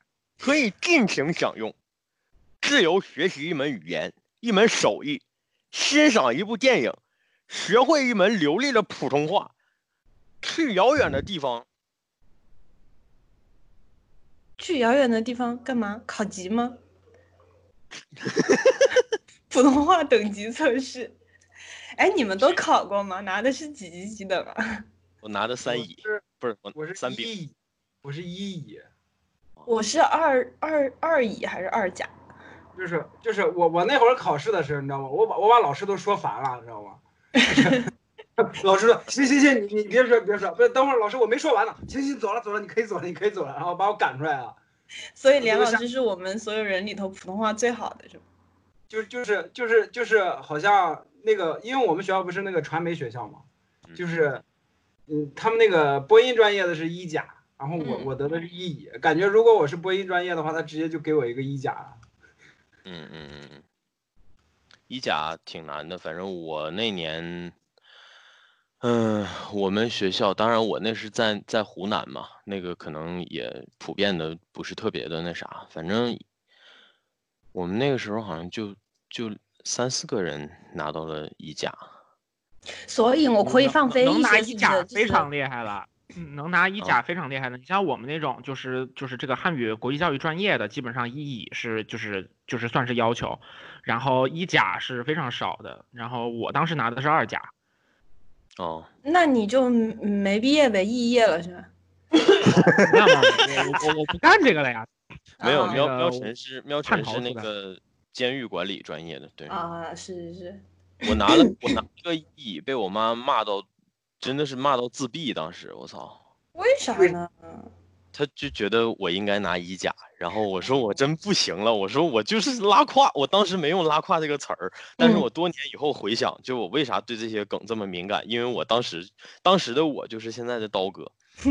[0.44, 1.74] 可以尽情享用，
[2.60, 5.22] 自由学习一门语言、一门手艺，
[5.70, 6.92] 欣赏一部电影，
[7.48, 9.54] 学会一门流利的普通话，
[10.42, 11.66] 去遥远的地方
[14.58, 16.02] 去遥远的地方干嘛？
[16.06, 16.74] 考级吗？
[19.48, 21.16] 普通话等级测试。
[21.96, 23.20] 哎，你们都考过吗？
[23.20, 24.84] 拿的是几级的吧？
[25.24, 27.50] 我拿的三乙，是不是我我是三丙，
[28.02, 28.78] 我是一乙，
[29.64, 32.06] 我是二二二乙还是二甲？
[32.76, 35.08] 就是就是我我那会儿考试的时候，你知道吗？
[35.08, 36.98] 我把我把老师都说烦了，你知道吗？
[38.64, 44.54] 老师说行行行，你你别说别说，不是等会儿老师我没说完呢，行行走了走了，你可以走了你可以走了，然后把我赶出来了。
[45.14, 48.24] 所以连老师是我们所有人里头普通话最好的，是吗？
[48.88, 53.38] 就就是就是就是好像那个，因为我们学校不是那个传媒学校嘛，
[53.88, 54.42] 嗯就是
[55.06, 61.96] 嗯，他们那个播音专业的是一甲，然后我嗯我得的是一乙，感觉如果我是播音专业的话，他直接就给我一个一甲了。
[62.84, 63.62] 嗯嗯嗯嗯，
[64.88, 67.52] 一甲挺难的，反正我那年，
[68.78, 76.18] 嗯，我们学校，当然我那是在在湖南嘛，那个可能也普遍的不是特别的那啥，反正
[77.52, 78.74] 我们那个时候好像就
[79.08, 79.30] 就
[79.64, 81.72] 三四个人拿到了一甲，
[82.86, 84.58] 所以我可以放飞能拿一些是不是？
[84.58, 85.86] 就是甲非常厉害了。
[86.16, 87.56] 嗯，能拿一甲非常厉害的。
[87.56, 93.40] 你像我们那种就是就是这个汉语国际教育专业的，基本上一乙是就是就是算是要求，
[93.82, 95.84] 然后一甲是非常少的。
[95.92, 97.42] 然后我当时拿的是二甲，
[98.58, 101.64] 哦，那你就嗯没毕业呗，肄业了是吧？
[102.92, 104.86] 没有没有没有我我我不干这个了呀。
[105.42, 107.78] 没有，啊喵喵那个晨是喵晨是那个
[108.12, 110.60] 监狱管理专业的，对，啊，是是是，
[111.08, 113.62] 我拿了 我拿了个一乙，被我妈骂到，
[114.20, 116.20] 真的是骂到自闭，当时我操。
[116.52, 117.28] 为啥呢？
[118.16, 129.08] 他就觉得我应该拿一甲，然后我说我真不行了，我说我就是拉胯，我当时没用拉胯这个词儿，但是嗯我多年以后回想，就我为啥对这些梗这么敏感，因为我当时
[129.42, 131.10] 当时的我就是现在的刀哥，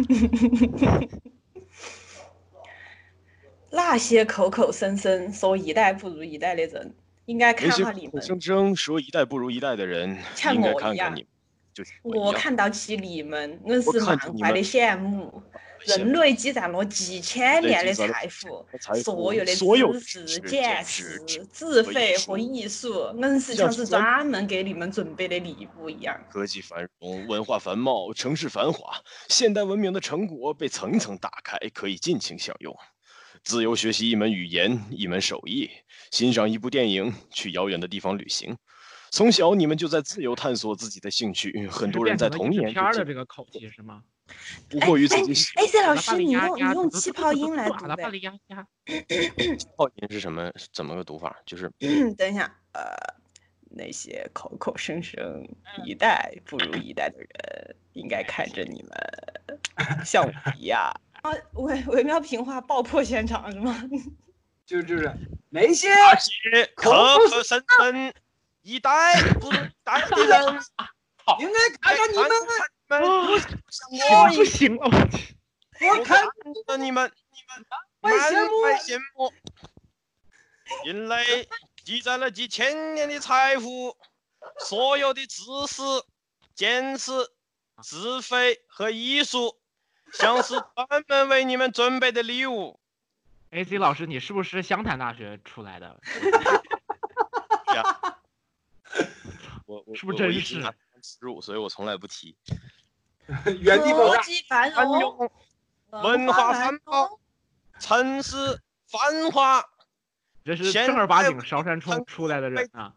[3.69, 8.11] 那些口口声声说一代不如一代的人，应该看看你们。
[8.11, 11.25] 口声声说一代不如一代的人，像应该我一样看看你
[12.03, 15.41] 我看到起你们，我我是满怀的羡慕。
[15.85, 18.65] 人类积攒了几千年的财富，
[19.03, 19.53] 所有的
[19.99, 26.17] 知识、见见识识、智慧和艺术，硬是像是专门给你们准备的礼物一样。
[26.29, 28.95] 科技繁荣，文化繁茂，城市繁华，
[29.27, 32.73] 现代文明的成果被层层打开，可以尽情享用。
[33.43, 35.69] 自由学习一门语言，一门手艺，
[36.11, 38.57] 欣赏一部电影，去遥远的地方旅行。
[39.11, 44.01] 从小你们就在自由探索自己的兴趣，很多人在童年片的这个口气是吗？
[44.69, 47.79] 不过于自己喜哎，C 老师，你用你用气泡音来读呗。
[47.79, 48.65] 嘟啊啦巴里呀呀
[49.77, 50.49] 泡音是什么？
[50.71, 51.35] 怎么个读法？
[51.45, 51.69] 就是
[52.17, 52.81] 等一下，呃，
[53.69, 55.45] 那些口口声声
[55.85, 60.89] 一代不如一代的人，应该看着你们，像我一样。
[61.23, 63.83] 啊，惟惟妙平话爆破现场是吗？
[64.65, 65.11] 就就是
[65.49, 68.13] 那些那些口口声声
[68.61, 70.61] 一代不如一代的人，
[71.39, 72.29] 应该看看你们，
[72.87, 76.23] 们我像不行了，我看
[76.65, 77.65] 着你们，你们。
[78.01, 79.33] 会羡慕满怀羡慕。
[80.83, 81.47] 人类
[81.85, 83.95] 积攒了几千年的财富，
[84.59, 85.81] 所有的知识、
[86.53, 87.11] 见识、
[87.81, 89.57] 智慧和艺术，
[90.13, 90.55] 像是
[90.87, 92.79] 专门为你们准备的礼物。
[93.51, 95.99] A C 老师，你是不是湘潭大学出来的？
[99.65, 102.35] 我我是不是真是一直拿它当耻辱，所以我从来不提。
[103.61, 105.31] 原地爆炸，繁荣，
[105.89, 107.19] 繁，文化繁荣，
[107.79, 109.63] 城市繁华。
[110.43, 112.93] 这是正儿八经韶山冲出来的人啊！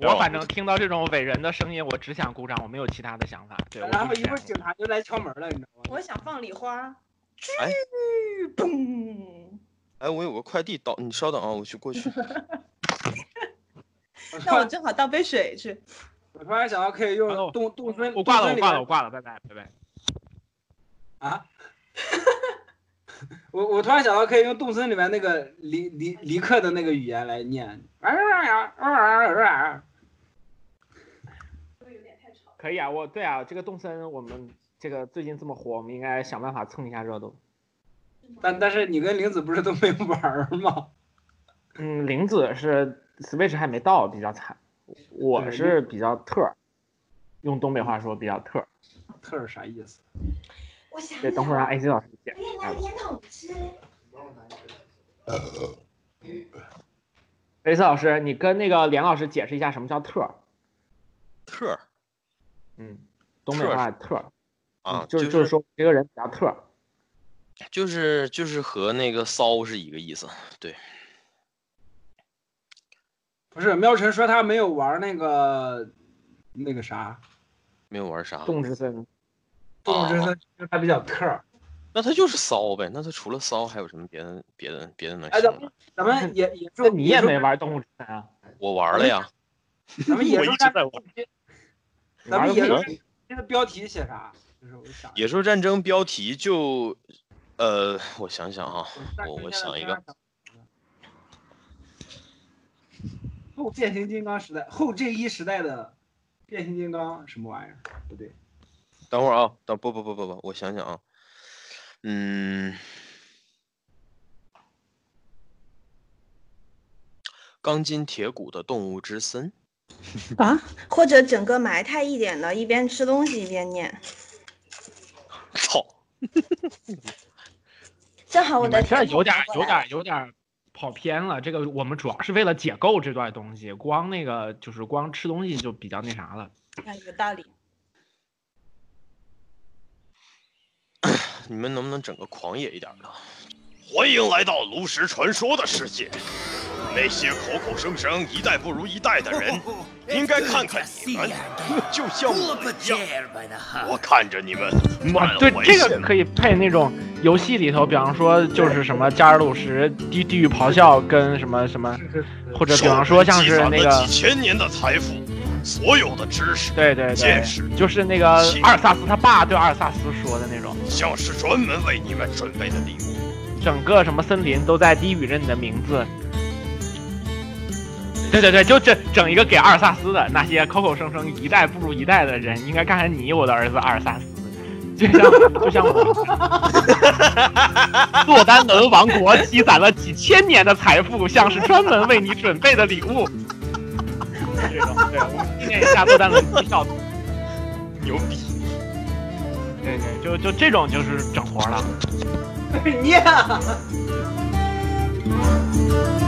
[0.00, 3.56] 我反正听到这种伟人的声音，我只想鼓掌，我没有其他的想法。
[3.70, 5.82] 对，然后一会儿警察就来敲门了，你知道吗？
[5.90, 6.94] 我想放礼花，
[7.60, 7.72] 哎
[8.56, 9.48] 嘣。
[9.98, 12.10] 哎，我有个快递到，你稍等啊，我去过去。
[14.44, 15.80] 那我正好倒杯水去。
[16.32, 19.70] 我突然想到可以用动动森，我挂了，我挂了，我挂了，拜拜，拜拜。
[21.18, 21.44] 啊！
[23.52, 27.80] 我我突然想到可以用动森里面那个离离离克的那个语言来念。
[32.56, 37.36] 可以啊，我对啊，这个动森我们这个最近这么火，我们应该想办法蹭一下热度。
[38.40, 40.88] 但但是你跟玲子不是都没玩儿吗？
[41.76, 44.56] 嗯，玲子是 Switch 还没到，比较惨。
[45.10, 46.56] 我是比较特儿，
[47.42, 48.68] 用东北话说比较特儿。
[49.22, 50.00] 特是啥意思？
[50.98, 52.80] 我想对，等会儿让 AC 老师解释一下吧。
[52.80, 53.54] 甜筒吃。
[57.62, 60.34] AC 老师，你跟那个连老师解释一下什么叫特儿？
[61.46, 61.78] 特儿
[62.78, 62.98] 嗯，
[63.44, 64.24] 东北话特儿
[64.82, 66.56] 啊，嗯就是就就是说这个人比较特儿。
[67.70, 70.28] 就是就是和那个骚是一个意思。
[70.58, 70.74] 对，
[73.50, 75.88] 不是，喵晨说他没有玩那个
[76.52, 77.20] 那个啥
[77.88, 78.38] 没有玩啥。
[78.38, 79.06] 动之森，
[79.84, 81.44] 动物之森，就是他比较特儿。
[81.92, 82.90] 那他就是骚呗。
[82.92, 85.70] 那他除了骚还有什么别的别的别的能哎，咱们？
[85.96, 88.24] 咱们也也那说，你也没玩动物之森啊？
[88.58, 89.28] 我玩了呀。
[90.06, 90.92] 咱们野我一直兽战在玩
[92.24, 92.96] 咱们野兽战
[93.28, 94.32] 这个标题写啥？
[94.60, 96.96] 就是我想野兽战争标题就，
[97.56, 98.86] 呃，我想想啊，
[99.26, 100.02] 我我想一个，
[103.56, 105.94] 后变形金刚时代，后 G 一时代的
[106.44, 107.78] 变形金刚什么玩意儿？
[108.08, 108.32] 不对，
[109.08, 110.98] 等会儿啊，等不不不不不，我想想啊，
[112.02, 112.76] 嗯，
[117.62, 119.52] 钢筋铁骨的动物之森。
[120.36, 124.00] 啊，或者整个埋汰一点的，一边吃东西一边念。
[125.54, 125.84] 操！
[128.26, 130.34] 正好我的甜有点有点有点
[130.74, 131.40] 跑偏了。
[131.40, 136.50] 这个我们主要是为了解构这段东西，光那个就是光吃东西就比较那啥了。
[136.84, 137.46] 啊，有道理。
[141.50, 143.08] 你们能不能整个狂野一点的？
[143.90, 146.10] 欢迎来到炉石传说的世界。
[146.94, 149.58] 那些口口声声一代不如一代的人，
[150.14, 151.30] 应该看看你们，
[151.90, 152.98] 就像我一样。
[153.88, 154.70] 我看着你们
[155.10, 161.98] 满啊，对，这个可以配那种游戏里头，比方说就是什么加尔鲁什地地狱咆哮跟什么什么，
[162.54, 165.14] 或者比方说像是那个几千年的财富，
[165.64, 168.28] 所有的知识，对对见识对，就是那个
[168.62, 173.16] 阿尔萨斯他爸对阿尔萨斯说的那种，像是专门为你们准备的礼物。
[173.62, 176.06] 整个什么森林都在低语着你的名字。
[178.30, 184.24] 对对对，就整整一个给阿尔萨斯的那些口口声声一代不如一代的人，应该看看你，我的儿子阿尔萨斯，
[184.96, 186.04] 就像就像我，
[188.26, 193.26] 洛丹伦王国积攒了几千年的财富，像是专门为你准备的礼物。
[194.62, 196.84] 这种，对，我们纪念一下洛丹伦七少。
[198.02, 198.38] 牛逼！
[199.82, 201.82] 对对，就就这种就是整活了。
[203.02, 203.22] 念。
[205.72, 206.27] 谁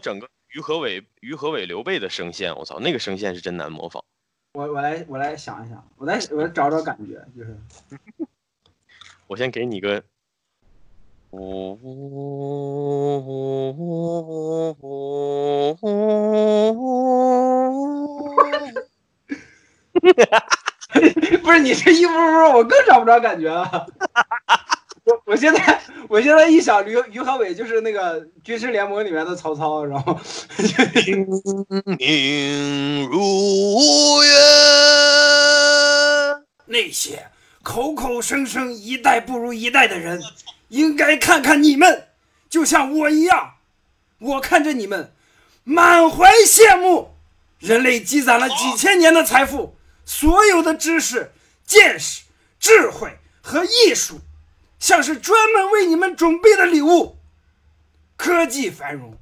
[0.00, 2.54] 整个于和伟于和伟刘备的声线？
[2.56, 4.04] 我操，那个声线是真难模仿。
[4.54, 7.54] 我我来我来想一想，我来我来找找感觉，就是
[9.26, 10.02] 我先给你个，
[21.42, 22.18] 不是你这一不不，
[22.56, 23.86] 我更找不着感觉了。
[25.06, 30.18] 我 我现在我现在一想，于于和伟就是那个军事联盟里面的曹操，然后
[31.98, 34.30] 明 如月。
[36.66, 37.28] 那些
[37.62, 40.20] 口口声声一代不如一代的人，
[40.68, 42.08] 应该看看你们，
[42.50, 43.54] 就像我一样，
[44.18, 45.12] 我看着你们，
[45.62, 47.12] 满怀羡慕。
[47.58, 51.32] 人类积攒了几千年的财富，所有的知识、
[51.64, 52.24] 见识、
[52.60, 54.20] 智慧和艺术，
[54.78, 57.18] 像是专门为你们准备的礼物。
[58.16, 59.18] 科技繁荣，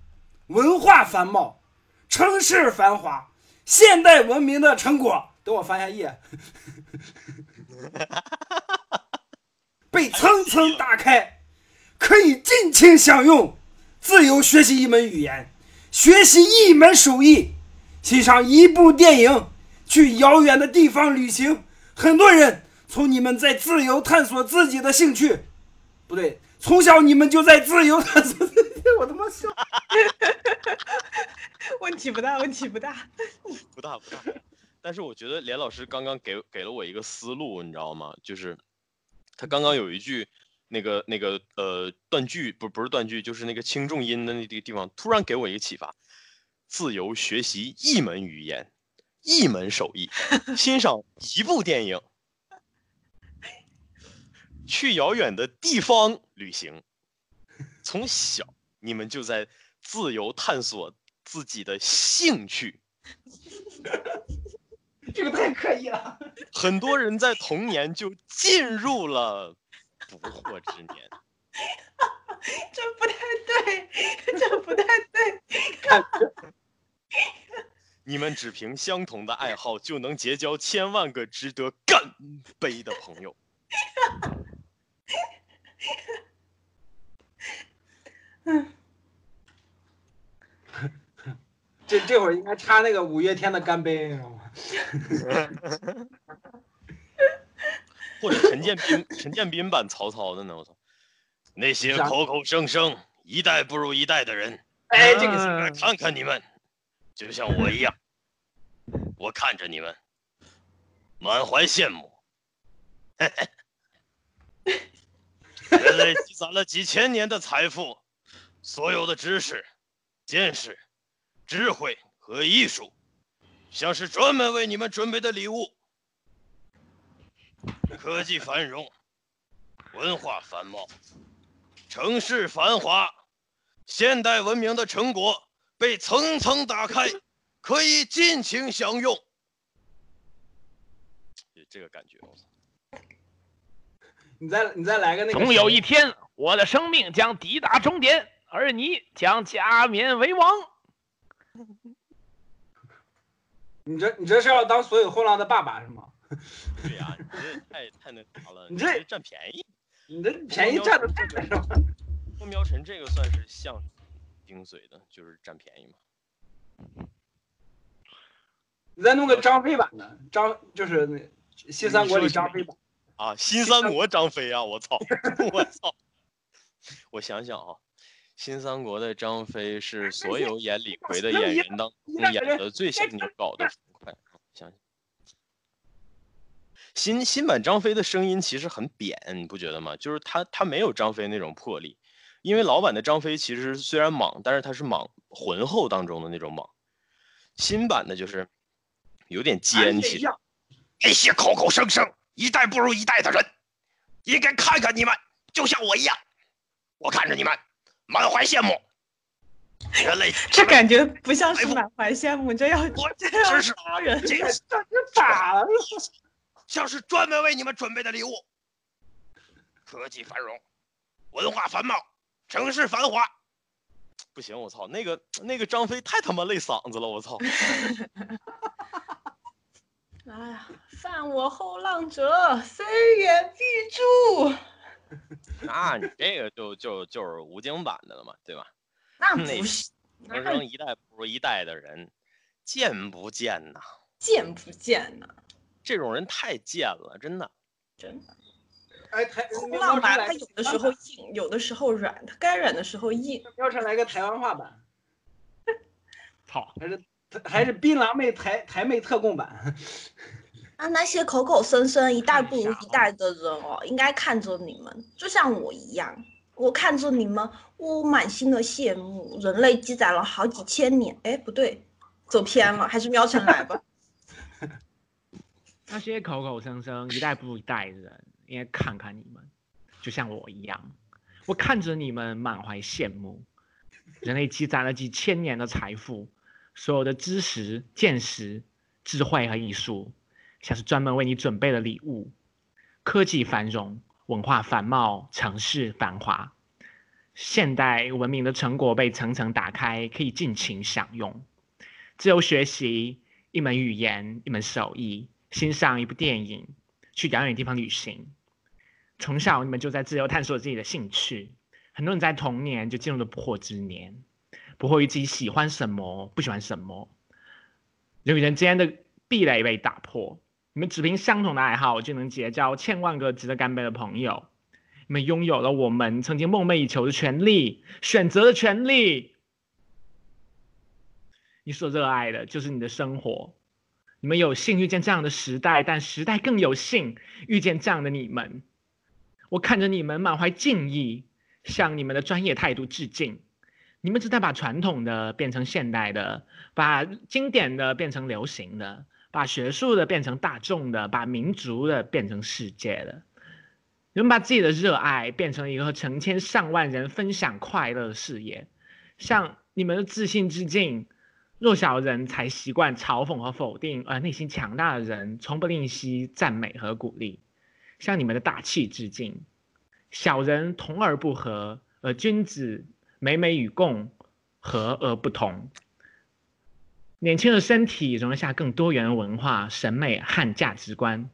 [0.49, 1.61] 文化繁茂，
[2.09, 3.29] 城市繁华，
[3.65, 5.31] 现代文明的成果。
[5.43, 6.19] 等我翻下页。
[9.91, 11.41] 被层层打开，
[11.99, 13.57] 可以尽情享用，
[14.01, 15.53] 自由学习一门语言，
[15.91, 17.53] 学习一门手艺，
[18.03, 19.47] 欣赏一部电影，
[19.87, 21.63] 去遥远的地方旅行。
[21.95, 22.64] 很多人
[22.95, 25.41] 从你们在自由探索自己的兴趣，
[26.07, 28.47] 不对，从小你们就在自由探索。
[29.01, 29.49] 我他妈笑。
[31.83, 33.09] 问题不大，问题不大。
[33.75, 34.23] 不大不大。
[34.81, 38.15] 但是我觉得连老师刚刚给给了我一个思路，你知道吗？
[38.23, 38.57] 就是
[39.37, 40.29] 他刚刚有一句
[40.69, 45.97] 那个那个呃断句，不不是断句，就是那个轻重音的那个地方，突然给我一个启发：
[46.69, 48.71] 自由学习一门语言，
[49.23, 50.09] 一门手艺，
[50.57, 51.03] 欣赏
[51.37, 52.01] 一部电影，
[54.67, 56.83] 去遥远的地方旅行。
[57.83, 59.47] 从小你们就在
[59.83, 60.95] 自由探索
[61.25, 62.81] 自己的兴趣。
[65.15, 66.19] 这个太刻意了。
[66.53, 69.55] 很多人在童年就进入了
[70.09, 71.11] 不惑之年。
[72.73, 73.15] 这不太
[73.47, 73.89] 对，
[74.39, 75.41] 这不太对。
[78.07, 82.15] 你们只凭相同的爱好就能结交千万个值得干
[82.59, 83.35] 杯的朋友。
[91.87, 94.41] 这这会儿应该插那个五月天的干杯，你知道吗？
[98.21, 100.57] 或者陈建斌、陈建斌版曹操的呢？
[100.57, 100.75] 我操！
[101.53, 104.59] 那些口口声声一代不如一代的人，
[104.89, 106.43] 哎，这个看看你们，
[107.15, 107.95] 就像我一样，
[109.17, 109.95] 我看着你们，
[111.19, 112.11] 满怀羡慕。
[115.79, 117.99] 人类积攒了几千年的财富，
[118.63, 119.65] 所有的知识、
[120.25, 120.79] 见识、
[121.47, 122.93] 智慧和艺术，
[123.71, 125.75] 像是专门为你们准备的礼物。
[127.99, 128.91] 科技繁荣，
[129.95, 130.87] 文化繁茂，
[131.89, 133.09] 城市繁华，
[133.87, 135.49] 现代文明的成果
[135.79, 137.09] 被层层打开，
[137.61, 139.17] 可以尽情享用。
[141.71, 142.45] 这个感觉，我操！
[144.45, 145.39] 你再你再来个那个。
[145.41, 150.53] 总有一天，我的生命将抵达终点，而你将加冕为王。
[153.85, 156.11] 你这你这是要当所有后浪的爸爸是吗？
[156.83, 159.65] 对呀、你这太太那啥了，你这占便宜。
[160.09, 161.63] 你这便宜占的太是吧？
[162.39, 163.83] 风苗晨这个算是相声
[164.47, 165.95] 精髓的，就是占便宜嘛。
[168.95, 171.19] 你再弄个张飞版的，张就是那
[171.73, 172.77] 新三国里张飞版。
[173.17, 174.99] 啊，新三国张飞啊，我操，
[175.53, 175.95] 我操！
[177.11, 177.77] 我想想啊，
[178.37, 181.93] 新三国的张飞是所有演李逵的演员当中
[182.33, 184.15] 演的最像牛搞的爽快。
[184.55, 184.79] 想想，
[186.95, 189.97] 新新版张飞的声音其实很扁，你不觉得吗？
[189.97, 191.97] 就是他他没有张飞那种魄力，
[192.43, 196.69] 因为老版的张飞其实虽然莽，但是他是莽浑厚当中的那种莽，
[197.57, 198.49] 新版的就是
[199.29, 200.27] 有点尖气。
[201.03, 203.45] 那些口口声声一代不如一代的人，
[204.25, 205.15] 应该看看你们，
[205.53, 206.17] 就像我一样，
[206.99, 207.59] 我看着你们，
[208.07, 208.81] 满怀羡慕。
[209.93, 214.21] 人类这感觉不像是满怀羡慕，这要这要杀人。
[214.27, 214.51] 这个
[215.13, 215.67] 咋了？
[216.67, 218.31] 像是专门为你们准备的礼物。
[219.85, 220.59] 科技繁荣，
[221.31, 221.95] 文化繁茂，
[222.49, 223.23] 城市繁华。
[224.33, 227.39] 不行，我操，那个那个张飞太他妈累嗓子了，我操！
[230.27, 230.67] 哎呀，
[231.05, 233.63] 犯我后浪者，虽远必
[233.95, 234.55] 诛。
[235.61, 238.67] 那你这个就就就是吴京版的了嘛，对吧？
[239.19, 242.11] 那那不是，人生一代不如一代的人，
[242.65, 243.81] 贱不贱呐？
[244.19, 245.29] 贱不贱呐？
[245.83, 247.51] 这种人太贱了，真的。
[247.99, 248.35] 真的，
[249.11, 253.45] 哎，台后浪吧，它有的时候硬，有的时候软，它该软的时候硬。
[253.59, 254.81] 要成来个台湾话版，
[256.47, 256.73] 操！
[256.81, 257.05] 还是
[257.45, 259.77] 还是槟榔妹台台妹特供版。
[260.77, 269.39] 啊，那些口口声声一代不如一代的人哦，应该看着你们，就像我一样，我看着你们，我满心的羡慕。
[269.41, 271.83] 人类积攒了好几千年，哎，不对，
[272.27, 273.81] 走偏了，还是喵晨来吧。
[275.89, 279.43] 那些口口声声一代不如一代的人，应该看看你们，
[280.03, 280.91] 就像我一样，
[281.47, 283.43] 我看着你们满怀羡慕。
[284.21, 286.29] 人类积攒了几千年的财富，
[286.75, 288.63] 所有的知识、见识、
[289.03, 290.13] 智慧和艺术，
[290.65, 292.33] 像是专门为你准备的礼物。
[293.03, 296.55] 科技繁荣，文化繁茂，城市繁华，
[297.35, 301.45] 现代文明的成果被层层打开，可以尽情享用。
[302.17, 305.29] 自由学习一门语言，一门手艺。
[305.51, 306.67] 欣赏一部电影，
[307.13, 308.27] 去遥远地方旅行。
[309.19, 311.53] 从小你们就在自由探索自己的兴趣，
[311.93, 314.17] 很多人在童年就进入了不惑之年，
[314.79, 317.09] 不惑于自己喜欢什么，不喜欢什么。
[318.25, 318.93] 人与人之间的
[319.29, 320.41] 壁垒被打破，
[320.75, 324.49] 你们只凭相同的爱好就能结交千万个值得干杯的朋友。
[325.07, 329.35] 你们拥有了我们曾经梦寐以求的权利，选择的权利。
[331.63, 333.55] 你所热爱的就是你的生活。
[334.19, 337.17] 你们有幸遇见这样的时代，但时代更有幸
[337.47, 338.63] 遇见这样的你们。
[339.51, 341.25] 我看着你们满怀敬意，
[341.63, 343.39] 向你们的专业态度致敬。
[344.01, 353.23] 你们正在把传统的变成现代的，把经典的变成流行的，把学术的变成大众的，把民族的变成世界的。
[354.13, 358.69] 你们把自己的热爱变成一个和成千上万人分享快乐的事业，
[359.19, 361.07] 向你们的自信致敬。
[361.59, 367.41] 弱小人才习惯嘲讽和否定，而内心强大的人从不吝惜赞美和鼓励，
[367.99, 369.43] 向你们的大气致敬。
[370.13, 372.87] 小人同而不和，而君子
[373.19, 374.13] 美美与共，
[374.61, 375.71] 和而不同。
[377.25, 381.31] 年轻的身体容得下更多元文化、审美和价值观。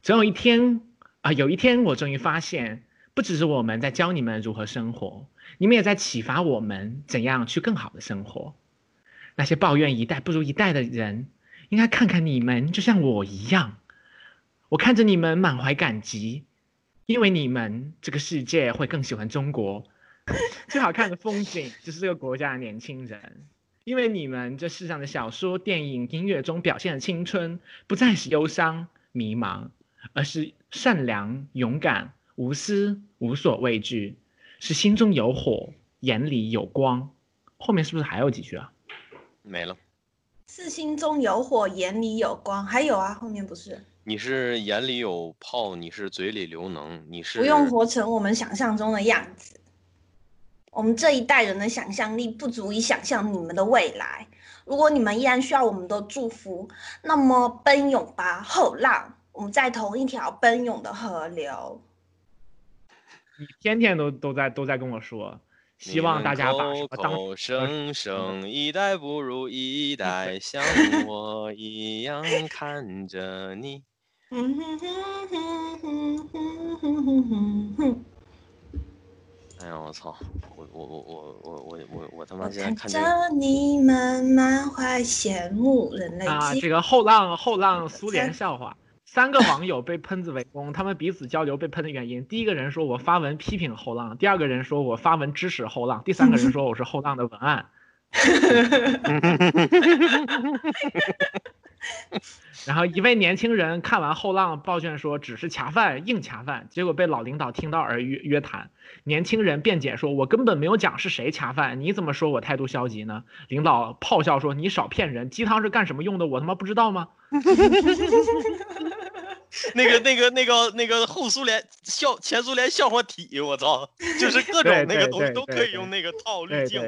[0.00, 0.80] 总有一天
[1.20, 5.26] 啊，有一天我终于发现，不只是我们在教你们如何生活，
[5.58, 8.54] 你们也在启发我们怎样去更好的生活。
[9.34, 11.26] 那些抱怨一代不如一代的人，
[11.70, 13.78] 应该看看你们，就像我一样。
[14.68, 16.44] 我看着你们满怀感激，
[17.06, 19.88] 因为你们这个世界会更喜欢中国。
[20.68, 23.44] 最好看的风景就是这个国家的年轻人，
[23.86, 29.68] 因为你们这世上的小说、电影、音乐中表现的青春，不再是忧伤、迷茫，
[30.12, 34.16] 而是善良、勇敢、无私、无所畏惧，
[34.58, 37.10] 是心中有火，眼里有光。
[37.58, 38.72] 后面是不是还有几句啊？
[39.42, 39.76] 没了。
[40.48, 42.66] 是心中有火，眼里有光。
[42.66, 43.80] 还有啊，后面不是？
[44.02, 49.60] 你是眼里有泡，你是嘴里流脓，你是不用活成我们想象中的样子。
[50.76, 54.26] 我们这一代人的想象力不足以想象你们的未来。
[54.66, 56.68] 如果你们依然需要我们的祝福，
[57.02, 59.14] 那么奔涌吧，后浪！
[59.32, 61.80] 我们在同一条奔涌的河流。
[63.38, 65.40] 你天天都都在都在跟我说，
[65.78, 70.62] 希望大家把口当口声声一代不如一代， 像
[71.06, 73.82] 我一样 看着你。
[74.28, 74.88] 哼哼哼
[75.30, 78.04] 哼哼哼哼哼哼
[79.62, 80.14] 哎呀，我操！
[80.76, 83.00] 我我我我我我我他妈现在看着
[83.34, 86.54] 你们满怀羡慕人类啊！
[86.54, 97.70] 这个后浪后浪苏联笑话，三个网友被喷子围攻，他们彼此交流被喷的原因：第一个人说我发文批评后浪，第二个人说我发文支持后浪，第三个人说我是后浪的文案。
[102.66, 108.70] 然后一位年轻人看完后浪抱怨说只是恰饭硬恰饭，结果被老领导听到而约约谈。
[109.04, 116.26] 年轻人辩解说：“我根本没有讲是谁恰饭，你怎么说我态度消极呢？”领导咆哮说：“你少骗人，鸡汤是干什么用的？
[116.26, 117.08] 我他妈不知道吗？”
[119.74, 123.88] 那个那个那个那个后苏联笑前苏联笑话体，我操，
[124.20, 126.82] 就是各种那个东西都可以用那个套滤镜。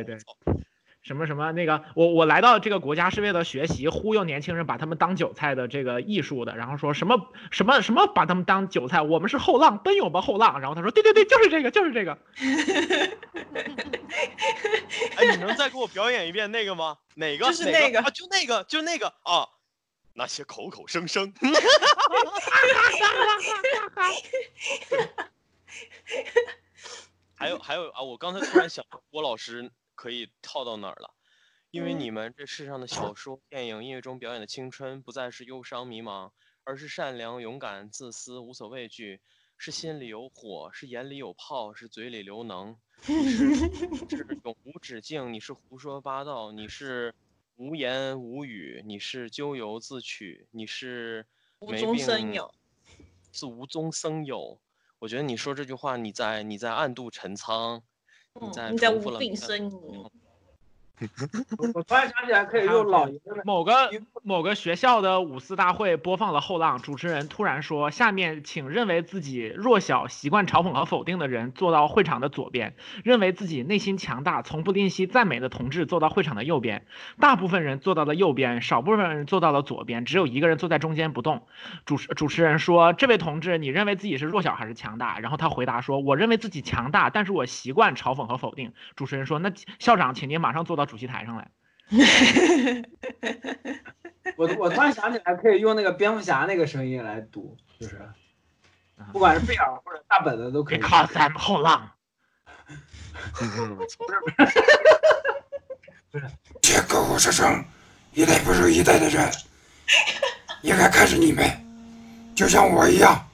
[1.09, 10.61] 什么什么那个，我我来到这个国家是为了学习忽悠年轻人，把他们当韭菜的这个艺术的，然后说什么什么什么把他们当韭菜，我们是后浪，奔涌吧后浪。
[10.61, 12.19] 然后他说对对对，就是这个就是这个。
[15.17, 16.99] 哎，你能再给我表演一遍那个吗？
[17.15, 17.47] 哪个？
[17.47, 19.49] 就是那个啊，就那个，就那个啊！
[20.13, 21.33] 那些口口声声，
[27.37, 28.03] 还有还有啊！
[28.03, 31.13] 我刚才突然想，郭老师可以套到哪儿了？
[31.73, 36.31] 因为你们这世上的小说、电影、音乐中表演的青春，不再是忧伤迷茫，
[36.63, 39.21] 而是善良、勇敢、自私、无所畏惧，
[39.57, 42.79] 是心里有火，是眼里有泡，是嘴里流能。
[43.09, 43.57] 你是
[44.09, 47.13] 是永无止境，你是胡说八道，你是
[47.57, 51.27] 无言无语，你是咎由自取，你是
[51.59, 52.55] 无中生有，
[53.33, 54.61] 是无中生有。
[55.01, 57.83] 我觉得你说这句话，你在你在暗度陈仓，
[58.71, 60.11] 你在无病呻吟。
[61.75, 63.91] 我突然想起来可以用老爷们某个
[64.23, 72.75] 某个学校的五四大会播放了后浪，主持人突然说：“下面请认为自己弱小、习惯嘲讽和否定的人坐到会场的左边，
[73.05, 76.85] 认为自己内心强大、从不吝惜赞美的同志坐到会场的右边。
[77.21, 81.47] 大部分人坐到了右边，少部分人坐到了左边，只有一个人坐在中间不动。”
[81.87, 91.49] 主持主持人说：“这位同志，你认为自己是弱小还是强大？”然后他回答说：“我认为自己强大，但是我习惯嘲讽和否定。”主持人说：“那校长，请您马上坐到主席台上来。
[94.37, 98.01] ”我我突然想起来，可以用那个蝙蝠侠那个声音来读，就是，
[99.13, 100.79] 不管是贝尔或者大本的都可以。
[100.79, 101.91] Because I'm 后浪。
[106.63, 107.65] 这口口声声
[108.13, 109.31] 一代不如一代的人，
[110.63, 111.49] 应该看着你们，
[112.35, 113.29] 就像我一样，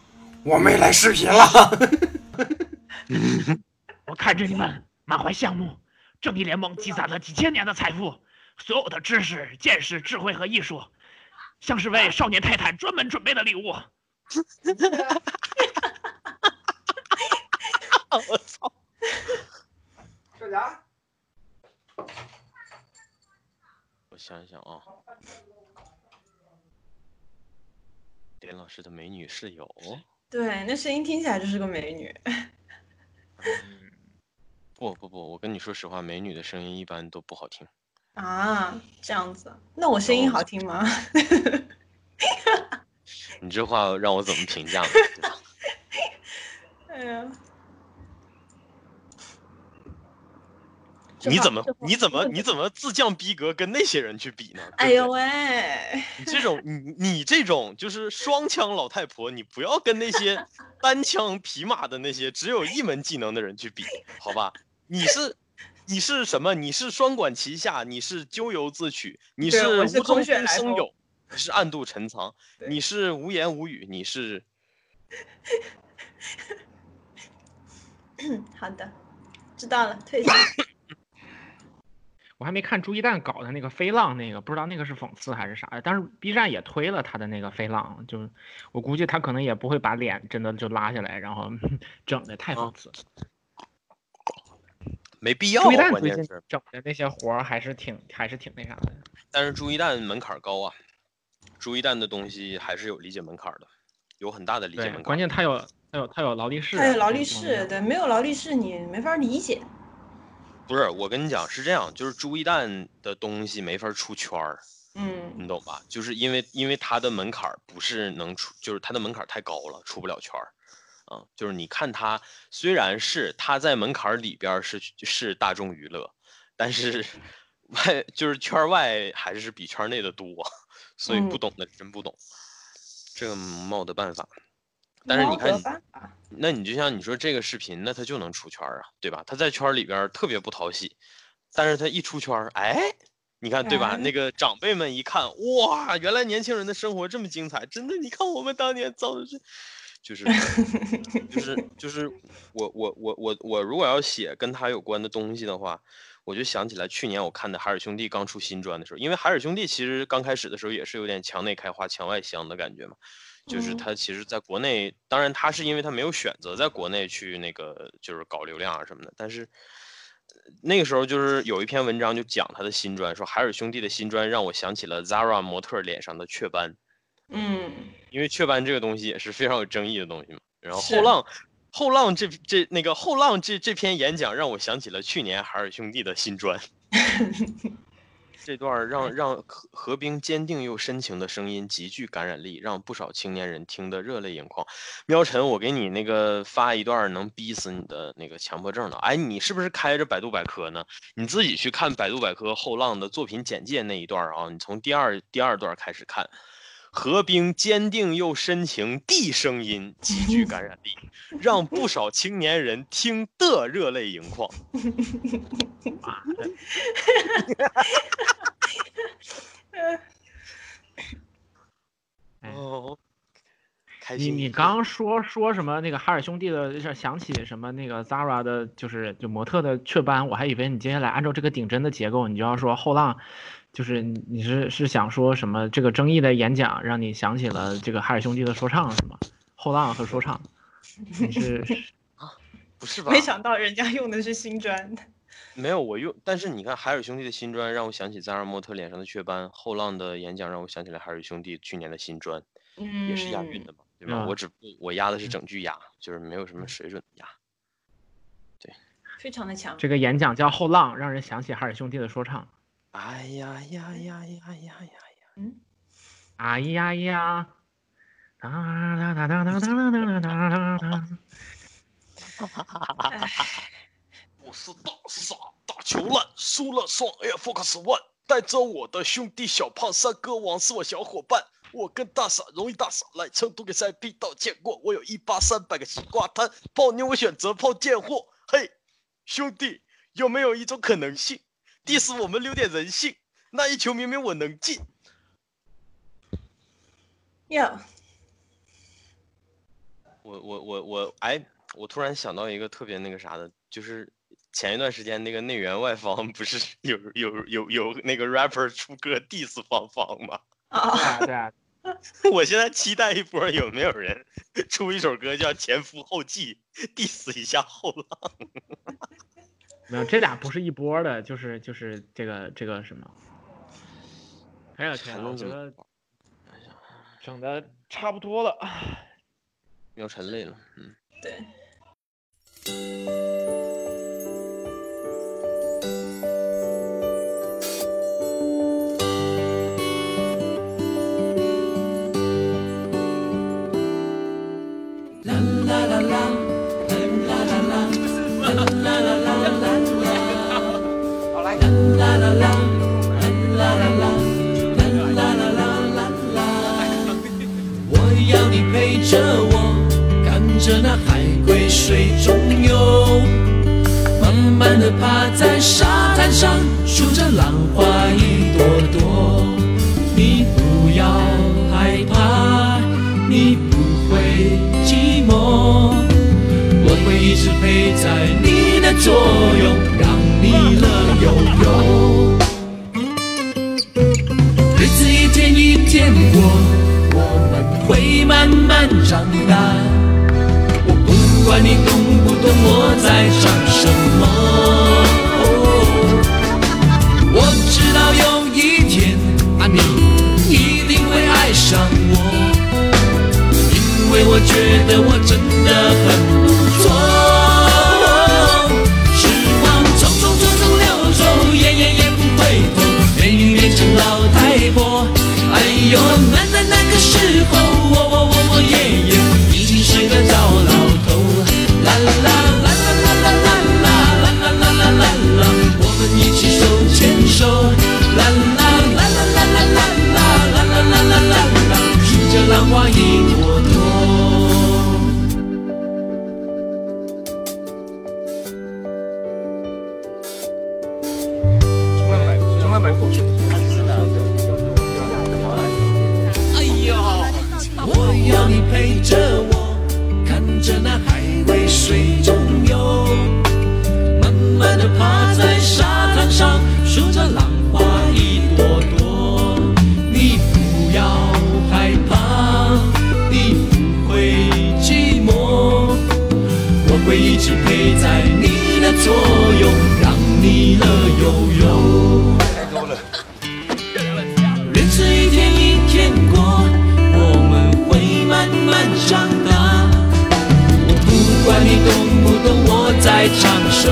[0.44, 1.46] 我没来视频了。
[4.06, 5.76] 我看着你们满怀羡慕，
[6.24, 8.18] 正义联盟积攒了几千年的财富，
[8.56, 10.82] 所有的知识、见识、智慧和艺术，
[11.60, 13.74] 像是为少年泰坦专门准备的礼物。
[18.30, 18.72] 我操！
[20.40, 20.82] 少侠，
[24.08, 24.80] 我想想啊，
[28.40, 29.70] 连老师的美女室友，
[30.30, 32.18] 对，那声音听起来就是个美女。
[34.76, 37.66] 不不不，我跟你说实话，美女的声音一般都不好听。
[38.14, 40.84] 啊，这样子，那我声音好听吗？
[43.40, 44.88] 你这话让我怎么评价呢？
[46.88, 47.26] 哎呀，
[51.26, 54.62] 你怎么你怎么你怎么自降逼格跟那些人去比呢？
[54.76, 60.46] 哎呦喂，你这种你你这种就是双枪老太婆，你不要跟那些
[60.80, 63.84] 单枪匹马的那些只有一门技能的人去比，
[64.18, 64.52] 好吧？
[64.86, 65.36] 你是
[65.86, 66.54] 你是什么？
[66.54, 70.92] 你是双管齐下，你是咎由自取，你是无中生有，
[71.30, 72.34] 你是暗度陈仓，
[72.68, 74.44] 你是无言无语，你是
[78.58, 78.90] 好的，
[79.56, 80.32] 知道了，退下。
[82.44, 85.80] 我还没看朱一蛋搞的那个飞浪那个，不知道那个是讽刺还是啥的。
[85.80, 88.28] 但是 B 站也推了他的那个飞浪，就是
[88.70, 91.50] 我估计他可能也不会把脸真的就拉下来，然后
[92.04, 92.92] 整的太讽刺。
[95.20, 98.92] 没必要朱一啊，蛋最近关键是，整的那些活儿还是挺还是挺那啥的。
[99.30, 100.74] 但是朱一蛋门槛高啊，
[101.58, 103.66] 朱一蛋的东西还是有理解门槛的，
[104.18, 105.02] 有很大的理解门，槛。
[105.04, 105.58] 关键他有
[105.90, 109.62] 他有他有劳力士啊，还有劳力士，对，没有劳力士你没法理解。
[110.66, 114.58] 不是，我跟你讲是这样，就是朱一蛋的东西没法出圈儿，
[114.94, 115.82] 嗯你懂吧？
[115.88, 120.52] 就是因为因为他的门槛儿不是能出，就是他的门槛儿太高了，出不了圈儿。
[121.06, 122.18] 啊，就是你看他，
[122.50, 126.10] 虽然是他在门槛儿里边是是大众娱乐，
[126.56, 127.04] 但是
[127.68, 130.26] 外就是圈儿外还是比圈儿内的多，
[130.96, 132.16] 所以不嗯懂的真不懂，
[133.14, 134.26] 这个没有的办法。
[135.06, 135.82] 但是你看，
[136.30, 139.22] 那你就像你说这个视频，那他就能出圈儿啊，对吧？
[139.26, 140.96] 他在圈儿里边儿特别不讨喜，
[141.52, 142.92] 但是他一出圈儿，哎，
[143.40, 143.90] 你看对吧？
[143.92, 145.24] 哎那个长辈们一看，
[145.58, 149.38] 哇，原来年轻人的生活这么精彩，真的，你看我们当年造的 是，
[150.02, 150.24] 就是
[151.30, 152.10] 就是就是
[152.52, 155.80] 我我我我我如果要写跟他有关的东西的话，
[156.24, 162.96] 我就想起来去年我看的海尔兄弟刚出新专的时候，因为海尔兄弟其实刚开始的时候也是有点墙内开花墙外香的感觉嘛。
[163.46, 176.74] 就是嗯他其实在国内，当然他是因为他没有选择在国内去那个就是搞流量啊什么的，但是呃那个时候就是有一篇文章就讲他的新专，说海尔兄弟的新专让我想起了 Zara 模特脸上的雀斑，
[177.28, 177.70] 嗯，
[178.10, 180.38] 因为雀斑这个东西也是非常有争议的东西嘛。
[180.60, 181.26] 然后后浪
[181.70, 186.58] 后浪这这那个后浪这这篇演讲让我想起了去年海尔兄弟的新专。
[188.44, 194.66] 这段让让何何冰坚定又深情的声音极具感染力，让不少青年人听得热泪盈眶。
[195.06, 198.98] 喵晨，我给你那个发一段能逼死你的那个强迫症的。
[198.98, 200.84] 哎，你是不是开着百度百科呢？
[201.14, 206.28] 你自己去看百度百科后浪的作品简介那一段啊，你从第二第二段开始看。
[206.96, 210.96] 何冰坚定又深情地声音极具感染力，
[211.40, 214.48] 让不少青年人听得热泪盈眶。
[216.00, 216.48] 妈的，
[222.42, 222.96] 哎哦，
[224.00, 224.36] 开你心。
[224.36, 233.18] 你刚刚说说什么那个海尔兄弟的，是想起什么那个 Zara 的，就是就模特的雀斑，我还以为你接下来按照这个顶针的结构，你就要说后浪，
[233.74, 239.18] 就是你你是是想说什么这个争议的演讲让你想起了这个海尔兄弟的说唱是吗？
[239.56, 240.40] 后浪和说唱，
[241.18, 241.64] 你是
[242.14, 242.32] 啊
[242.78, 243.10] 不是吧？
[243.10, 244.94] 没想到人家用的是新专。
[245.54, 252.40] 没有我用，但是你看海尔兄弟的新专让我想起赞尔莫特脸上的雀斑，后浪的演讲让我想起了海尔兄弟去年的新专，
[252.76, 254.24] 嗯，也是押韵的嘛，对吧？
[254.24, 257.26] 嗯我只不我押的是整句押，就是没有什么水准的押。
[258.60, 258.72] 对
[259.18, 259.76] 非常的强。
[259.78, 262.46] 这个演讲叫后浪，让人想起海尔兄弟的说唱。
[262.94, 264.92] 哎呀呀呀呀呀呀呀！
[265.34, 265.60] 嗯
[266.36, 267.48] 哎呀呀，
[268.40, 271.08] 哒哒哒哒哒哒哒哒哒哒哒。
[272.98, 273.28] 哎
[274.38, 275.34] 我是大傻
[275.66, 281.44] 大球烂，输了双 Air Focus One，带着我的兄弟小胖三哥王是我小伙伴。
[281.72, 288.28] 我跟大傻容易大傻来成都给塞逼道见过，我有一八三百个西瓜摊，泡妞我选择泡贱货。
[288.46, 288.70] 嘿，
[289.24, 289.82] 兄弟，
[290.12, 291.40] 有没有一种可能性
[291.84, 293.14] ，diss 我们留点人性？
[293.50, 294.80] 那一球明明我能进，
[297.46, 297.78] 哟，
[300.22, 301.40] 我我我我哎，
[301.74, 304.12] 我突然想到一个特别那个啥的，就是
[304.52, 310.40] 前一段时间那个内援外方不是有有有有那个 rapper 出歌 diss 方方吗？
[310.70, 311.52] 啊，对啊，
[312.32, 314.26] 我现在期待一波有没有人
[314.68, 316.58] 出一首歌叫《前赴后继》
[316.96, 318.32] ，diss 一下后浪。
[319.94, 323.08] 没有，这俩不是一波的，就是就是这个这个什么，
[324.76, 325.72] 可以了可以了，我觉得
[327.22, 328.58] 整的差不多了。
[329.94, 330.96] 秒沉累了，嗯。
[331.22, 331.38] 对，
[352.16, 352.46] 啦啦
[353.58, 353.98] 啦啦啦
[355.14, 355.22] 啦
[355.56, 356.02] 啦
[356.34, 356.38] 啦，
[357.90, 357.92] 我
[358.30, 359.12] 要你陪着
[359.50, 359.52] 我，
[360.24, 363.20] 看着那海龟水中游，
[364.20, 366.54] 慢慢的趴在沙滩上，
[366.86, 367.82] 数着浪花
[368.16, 369.44] 一朵朵。
[370.14, 371.04] 你不要
[371.72, 372.78] 害怕，
[373.28, 373.76] 你不
[374.08, 374.14] 会
[374.86, 375.32] 寂寞，
[376.86, 378.04] 我会一直陪在
[378.40, 379.12] 你的左
[379.58, 379.64] 右，
[379.98, 380.08] 让
[380.40, 380.86] 你乐
[389.02, 389.54] 长大。
[390.86, 391.08] 我不
[391.44, 391.88] 管你懂
[392.24, 393.88] 不懂我在唱什
[394.20, 394.22] 么，
[397.32, 397.38] 我
[397.70, 398.22] 知道有
[398.54, 399.18] 一天
[399.58, 399.78] 啊，你
[400.48, 400.52] 一
[400.86, 401.80] 定会爱上
[402.10, 402.14] 我，
[403.72, 403.76] 因
[404.12, 404.52] 为我觉
[404.88, 405.68] 得我真的
[406.04, 406.06] 很
[467.84, 469.12] 陪在你的左
[469.60, 469.68] 右，
[470.00, 470.10] 让
[470.40, 470.86] 你乐
[471.20, 471.24] 悠
[471.60, 471.62] 悠。
[474.72, 476.64] 日子一天一天过，
[477.12, 477.18] 我
[477.50, 477.52] 们
[477.86, 479.50] 会慢慢长大。
[480.88, 481.08] 我不
[481.44, 482.72] 管你懂不懂我
[483.02, 483.84] 在唱什